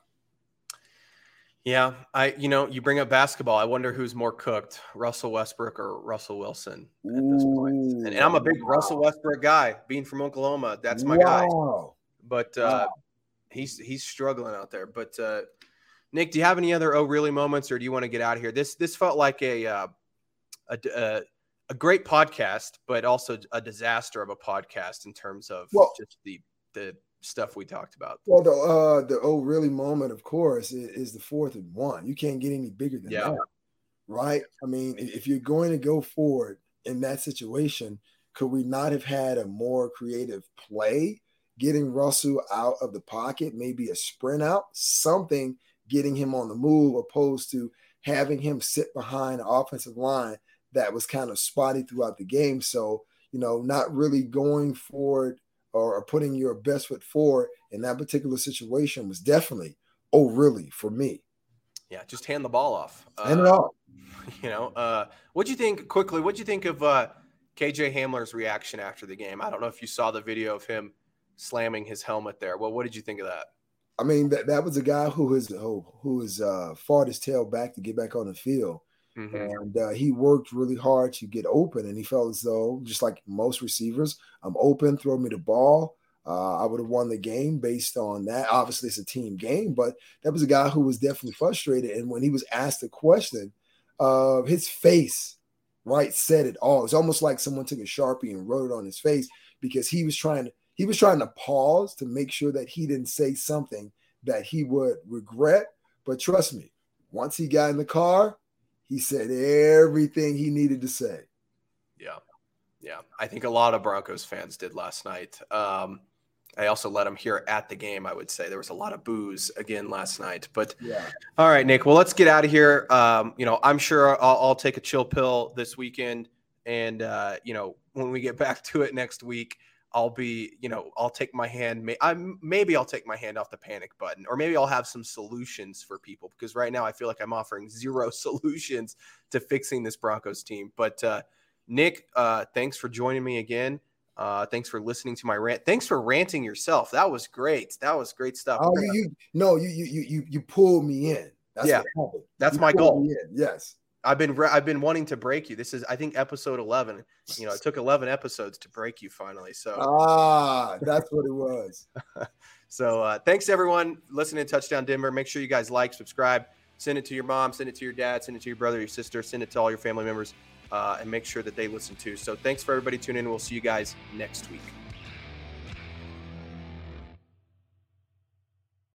Yeah, 1.64 1.92
I 2.14 2.34
you 2.38 2.48
know 2.48 2.66
you 2.66 2.80
bring 2.80 2.98
up 2.98 3.10
basketball. 3.10 3.58
I 3.58 3.64
wonder 3.64 3.92
who's 3.92 4.14
more 4.14 4.32
cooked, 4.32 4.80
Russell 4.94 5.32
Westbrook 5.32 5.78
or 5.78 6.00
Russell 6.00 6.38
Wilson 6.38 6.88
at 7.04 7.30
this 7.30 7.44
point. 7.44 7.76
And, 7.76 8.06
and 8.06 8.20
I'm 8.20 8.34
a 8.34 8.40
big 8.40 8.62
wow. 8.62 8.70
Russell 8.70 9.02
Westbrook 9.02 9.42
guy, 9.42 9.76
being 9.86 10.04
from 10.04 10.22
Oklahoma. 10.22 10.78
That's 10.82 11.04
my 11.04 11.18
wow. 11.18 11.24
guy. 11.24 12.26
But 12.26 12.56
uh, 12.56 12.86
wow. 12.86 12.94
he's 13.50 13.76
he's 13.76 14.02
struggling 14.02 14.54
out 14.54 14.70
there. 14.70 14.86
But 14.86 15.18
uh, 15.18 15.42
Nick, 16.12 16.30
do 16.30 16.38
you 16.38 16.44
have 16.46 16.56
any 16.56 16.72
other 16.72 16.94
oh 16.94 17.02
really 17.02 17.30
moments, 17.30 17.70
or 17.70 17.78
do 17.78 17.84
you 17.84 17.92
want 17.92 18.04
to 18.04 18.08
get 18.08 18.22
out 18.22 18.38
of 18.38 18.42
here? 18.42 18.52
This 18.52 18.74
this 18.74 18.96
felt 18.96 19.18
like 19.18 19.42
a 19.42 19.66
uh, 19.66 19.86
a, 20.68 20.78
a, 20.94 21.22
a 21.70 21.74
great 21.74 22.04
podcast, 22.04 22.78
but 22.86 23.04
also 23.04 23.38
a 23.52 23.60
disaster 23.60 24.22
of 24.22 24.30
a 24.30 24.36
podcast 24.36 25.06
in 25.06 25.12
terms 25.12 25.50
of 25.50 25.68
well, 25.72 25.92
just 25.98 26.18
the 26.24 26.40
the 26.74 26.96
stuff 27.20 27.56
we 27.56 27.64
talked 27.64 27.96
about. 27.96 28.20
Well, 28.26 28.42
the 28.42 28.50
uh 28.50 29.06
the 29.06 29.20
oh 29.22 29.40
really 29.40 29.68
moment, 29.68 30.12
of 30.12 30.22
course, 30.22 30.72
is, 30.72 30.88
is 30.90 31.12
the 31.12 31.20
fourth 31.20 31.54
and 31.54 31.72
one. 31.74 32.06
You 32.06 32.14
can't 32.14 32.40
get 32.40 32.52
any 32.52 32.70
bigger 32.70 32.98
than 32.98 33.10
yeah. 33.10 33.30
that, 33.30 33.38
right? 34.06 34.42
I 34.62 34.66
mean, 34.66 34.96
if 34.98 35.26
you're 35.26 35.38
going 35.38 35.70
to 35.70 35.78
go 35.78 36.00
forward 36.00 36.58
in 36.84 37.00
that 37.02 37.20
situation, 37.20 37.98
could 38.34 38.46
we 38.46 38.62
not 38.62 38.92
have 38.92 39.04
had 39.04 39.38
a 39.38 39.46
more 39.46 39.90
creative 39.90 40.44
play, 40.68 41.20
getting 41.58 41.92
Russell 41.92 42.42
out 42.52 42.76
of 42.80 42.92
the 42.92 43.00
pocket, 43.00 43.52
maybe 43.54 43.90
a 43.90 43.96
sprint 43.96 44.42
out, 44.42 44.66
something 44.72 45.56
getting 45.88 46.14
him 46.14 46.34
on 46.34 46.48
the 46.48 46.54
move, 46.54 46.94
opposed 46.94 47.50
to 47.50 47.72
having 48.02 48.40
him 48.40 48.60
sit 48.60 48.94
behind 48.94 49.40
the 49.40 49.46
offensive 49.46 49.96
line 49.96 50.36
that 50.72 50.92
was 50.92 51.06
kind 51.06 51.30
of 51.30 51.38
spotty 51.38 51.82
throughout 51.82 52.18
the 52.18 52.24
game. 52.24 52.60
So, 52.60 53.04
you 53.32 53.38
know, 53.38 53.62
not 53.62 53.94
really 53.94 54.22
going 54.22 54.74
forward 54.74 55.38
or, 55.72 56.02
putting 56.04 56.34
your 56.34 56.54
best 56.54 56.88
foot 56.88 57.04
forward 57.04 57.48
in 57.70 57.82
that 57.82 57.98
particular 57.98 58.36
situation 58.36 59.08
was 59.08 59.20
definitely, 59.20 59.76
oh, 60.12 60.28
really, 60.28 60.70
for 60.70 60.90
me. 60.90 61.22
Yeah, 61.90 62.02
just 62.06 62.24
hand 62.24 62.44
the 62.44 62.48
ball 62.48 62.74
off. 62.74 63.06
Hand 63.22 63.40
uh, 63.40 63.44
it 63.44 63.48
off. 63.48 63.70
You 64.42 64.50
know, 64.50 64.66
uh, 64.76 65.06
what'd 65.32 65.48
you 65.48 65.56
think 65.56 65.88
quickly? 65.88 66.20
What'd 66.20 66.38
you 66.38 66.44
think 66.44 66.66
of 66.66 66.82
uh, 66.82 67.08
KJ 67.56 67.94
Hamler's 67.94 68.34
reaction 68.34 68.78
after 68.78 69.06
the 69.06 69.16
game? 69.16 69.40
I 69.40 69.48
don't 69.48 69.62
know 69.62 69.68
if 69.68 69.80
you 69.80 69.88
saw 69.88 70.10
the 70.10 70.20
video 70.20 70.54
of 70.54 70.66
him 70.66 70.92
slamming 71.36 71.86
his 71.86 72.02
helmet 72.02 72.38
there. 72.38 72.58
Well, 72.58 72.70
what 72.70 72.82
did 72.82 72.94
you 72.94 73.00
think 73.00 73.20
of 73.20 73.26
that? 73.26 73.46
I 73.98 74.04
mean, 74.04 74.28
that, 74.28 74.46
that 74.46 74.62
was 74.62 74.76
a 74.76 74.82
guy 74.82 75.08
who 75.08 75.32
has 75.32 75.48
who, 75.48 75.84
who 76.02 76.20
has 76.20 76.42
uh, 76.42 76.74
fought 76.76 77.06
his 77.06 77.18
tail 77.18 77.44
back 77.44 77.74
to 77.74 77.80
get 77.80 77.96
back 77.96 78.14
on 78.14 78.26
the 78.28 78.34
field. 78.34 78.80
Mm-hmm. 79.18 79.36
And 79.36 79.76
uh, 79.76 79.88
he 79.90 80.12
worked 80.12 80.52
really 80.52 80.76
hard 80.76 81.12
to 81.14 81.26
get 81.26 81.44
open, 81.46 81.86
and 81.86 81.96
he 81.96 82.04
felt 82.04 82.30
as 82.30 82.42
though, 82.42 82.80
just 82.84 83.02
like 83.02 83.20
most 83.26 83.60
receivers, 83.60 84.16
I'm 84.42 84.54
open, 84.58 84.96
throw 84.96 85.18
me 85.18 85.28
the 85.28 85.38
ball. 85.38 85.96
Uh, 86.24 86.58
I 86.58 86.66
would 86.66 86.78
have 86.78 86.88
won 86.88 87.08
the 87.08 87.18
game 87.18 87.58
based 87.58 87.96
on 87.96 88.26
that. 88.26 88.48
Obviously, 88.50 88.88
it's 88.88 88.98
a 88.98 89.04
team 89.04 89.36
game, 89.36 89.74
but 89.74 89.94
that 90.22 90.32
was 90.32 90.42
a 90.42 90.46
guy 90.46 90.68
who 90.68 90.82
was 90.82 90.98
definitely 90.98 91.32
frustrated. 91.32 91.92
And 91.92 92.08
when 92.08 92.22
he 92.22 92.30
was 92.30 92.44
asked 92.52 92.82
the 92.82 92.88
question, 92.88 93.52
uh, 93.98 94.42
his 94.42 94.68
face, 94.68 95.36
right, 95.84 96.14
said 96.14 96.46
it 96.46 96.56
all. 96.58 96.84
It's 96.84 96.94
almost 96.94 97.22
like 97.22 97.40
someone 97.40 97.64
took 97.64 97.78
a 97.78 97.82
sharpie 97.82 98.30
and 98.30 98.48
wrote 98.48 98.70
it 98.70 98.74
on 98.74 98.84
his 98.84 98.98
face 98.98 99.28
because 99.60 99.88
he 99.88 100.04
was 100.04 100.16
trying 100.16 100.44
to 100.44 100.52
he 100.74 100.86
was 100.86 100.96
trying 100.96 101.18
to 101.18 101.26
pause 101.28 101.94
to 101.96 102.06
make 102.06 102.30
sure 102.30 102.52
that 102.52 102.68
he 102.68 102.86
didn't 102.86 103.08
say 103.08 103.34
something 103.34 103.90
that 104.22 104.44
he 104.44 104.62
would 104.62 104.98
regret. 105.08 105.66
But 106.04 106.20
trust 106.20 106.54
me, 106.54 106.72
once 107.10 107.36
he 107.36 107.48
got 107.48 107.70
in 107.70 107.78
the 107.78 107.84
car, 107.84 108.36
he 108.88 108.98
said 108.98 109.30
everything 109.30 110.36
he 110.36 110.50
needed 110.50 110.80
to 110.80 110.88
say. 110.88 111.20
Yeah. 111.98 112.18
Yeah. 112.80 113.00
I 113.18 113.26
think 113.26 113.44
a 113.44 113.50
lot 113.50 113.74
of 113.74 113.82
Broncos 113.82 114.24
fans 114.24 114.56
did 114.56 114.74
last 114.74 115.04
night. 115.04 115.38
Um, 115.50 116.00
I 116.56 116.66
also 116.66 116.88
let 116.88 117.04
them 117.04 117.14
hear 117.14 117.44
at 117.46 117.68
the 117.68 117.76
game. 117.76 118.06
I 118.06 118.12
would 118.12 118.30
say 118.30 118.48
there 118.48 118.58
was 118.58 118.70
a 118.70 118.74
lot 118.74 118.92
of 118.92 119.04
boos 119.04 119.50
again 119.56 119.90
last 119.90 120.18
night. 120.18 120.48
But 120.52 120.74
yeah. 120.80 121.04
All 121.36 121.48
right, 121.48 121.66
Nick. 121.66 121.86
Well, 121.86 121.94
let's 121.94 122.12
get 122.12 122.26
out 122.26 122.44
of 122.44 122.50
here. 122.50 122.86
Um, 122.90 123.34
you 123.36 123.46
know, 123.46 123.60
I'm 123.62 123.78
sure 123.78 124.20
I'll, 124.22 124.38
I'll, 124.38 124.54
take 124.56 124.76
a 124.76 124.80
chill 124.80 125.04
pill 125.04 125.52
this 125.54 125.76
weekend, 125.76 126.28
and 126.66 127.02
uh, 127.02 127.36
you 127.44 127.54
know, 127.54 127.76
when 127.92 128.10
we 128.10 128.20
get 128.20 128.36
back 128.36 128.62
to 128.64 128.82
it 128.82 128.92
next 128.92 129.22
week, 129.22 129.58
I'll 129.92 130.10
be, 130.10 130.52
you 130.60 130.68
know, 130.68 130.90
I'll 130.96 131.10
take 131.10 131.34
my 131.34 131.46
hand. 131.46 131.90
I'm 132.02 132.38
maybe 132.42 132.76
I'll 132.76 132.84
take 132.84 133.06
my 133.06 133.16
hand 133.16 133.38
off 133.38 133.50
the 133.50 133.56
panic 133.56 133.96
button, 133.98 134.26
or 134.28 134.36
maybe 134.36 134.56
I'll 134.56 134.66
have 134.66 134.86
some 134.86 135.02
solutions 135.02 135.82
for 135.82 135.98
people 135.98 136.30
because 136.36 136.54
right 136.54 136.72
now 136.72 136.84
I 136.84 136.92
feel 136.92 137.08
like 137.08 137.20
I'm 137.20 137.32
offering 137.32 137.70
zero 137.70 138.10
solutions 138.10 138.96
to 139.30 139.40
fixing 139.40 139.82
this 139.82 139.96
Broncos 139.96 140.42
team. 140.42 140.72
But 140.76 141.02
uh, 141.02 141.22
Nick, 141.66 142.06
uh, 142.16 142.44
thanks 142.54 142.76
for 142.76 142.88
joining 142.88 143.24
me 143.24 143.38
again. 143.38 143.80
Uh, 144.16 144.44
thanks 144.46 144.68
for 144.68 144.80
listening 144.80 145.14
to 145.14 145.26
my 145.26 145.36
rant. 145.36 145.64
Thanks 145.64 145.86
for 145.86 146.02
ranting 146.02 146.42
yourself. 146.42 146.90
That 146.90 147.08
was 147.08 147.26
great. 147.26 147.78
That 147.80 147.96
was 147.96 148.12
great 148.12 148.36
stuff. 148.36 148.60
Oh, 148.62 148.72
you, 148.78 148.92
you 148.92 149.16
no, 149.32 149.56
you 149.56 149.68
you 149.68 150.02
you 150.02 150.24
you 150.28 150.40
pulled 150.42 150.84
me 150.84 151.12
in. 151.12 151.30
That's 151.54 151.68
yeah, 151.68 151.82
that's 152.38 152.56
you 152.56 152.60
my 152.60 152.72
goal. 152.72 153.08
Yes. 153.32 153.76
I've 154.04 154.18
been 154.18 154.38
I've 154.40 154.64
been 154.64 154.80
wanting 154.80 155.06
to 155.06 155.16
break 155.16 155.50
you. 155.50 155.56
This 155.56 155.74
is 155.74 155.84
I 155.84 155.96
think 155.96 156.16
episode 156.16 156.60
11. 156.60 157.04
You 157.36 157.46
know, 157.46 157.52
it 157.52 157.62
took 157.62 157.76
11 157.76 158.08
episodes 158.08 158.56
to 158.58 158.68
break 158.68 159.02
you 159.02 159.10
finally. 159.10 159.52
So 159.52 159.76
Ah, 159.78 160.78
that's 160.80 161.10
what 161.10 161.26
it 161.26 161.32
was. 161.32 161.88
so 162.68 163.02
uh, 163.02 163.18
thanks 163.18 163.48
everyone 163.48 163.98
listening 164.10 164.44
to 164.44 164.50
Touchdown 164.50 164.84
Denver. 164.84 165.10
Make 165.10 165.26
sure 165.26 165.42
you 165.42 165.48
guys 165.48 165.70
like, 165.70 165.92
subscribe, 165.92 166.46
send 166.78 166.96
it 166.96 167.04
to 167.06 167.14
your 167.14 167.24
mom, 167.24 167.52
send 167.52 167.68
it 167.68 167.74
to 167.76 167.84
your 167.84 167.92
dad, 167.92 168.22
send 168.22 168.36
it 168.36 168.42
to 168.42 168.48
your 168.48 168.56
brother, 168.56 168.78
your 168.78 168.88
sister, 168.88 169.22
send 169.22 169.42
it 169.42 169.50
to 169.52 169.60
all 169.60 169.70
your 169.70 169.78
family 169.78 170.04
members, 170.04 170.34
uh, 170.70 170.98
and 171.00 171.10
make 171.10 171.24
sure 171.24 171.42
that 171.42 171.56
they 171.56 171.66
listen 171.66 171.96
too. 171.96 172.16
So 172.16 172.36
thanks 172.36 172.62
for 172.62 172.72
everybody 172.72 172.98
tuning 172.98 173.24
in. 173.24 173.30
We'll 173.30 173.40
see 173.40 173.56
you 173.56 173.60
guys 173.60 173.96
next 174.14 174.50
week. 174.50 174.62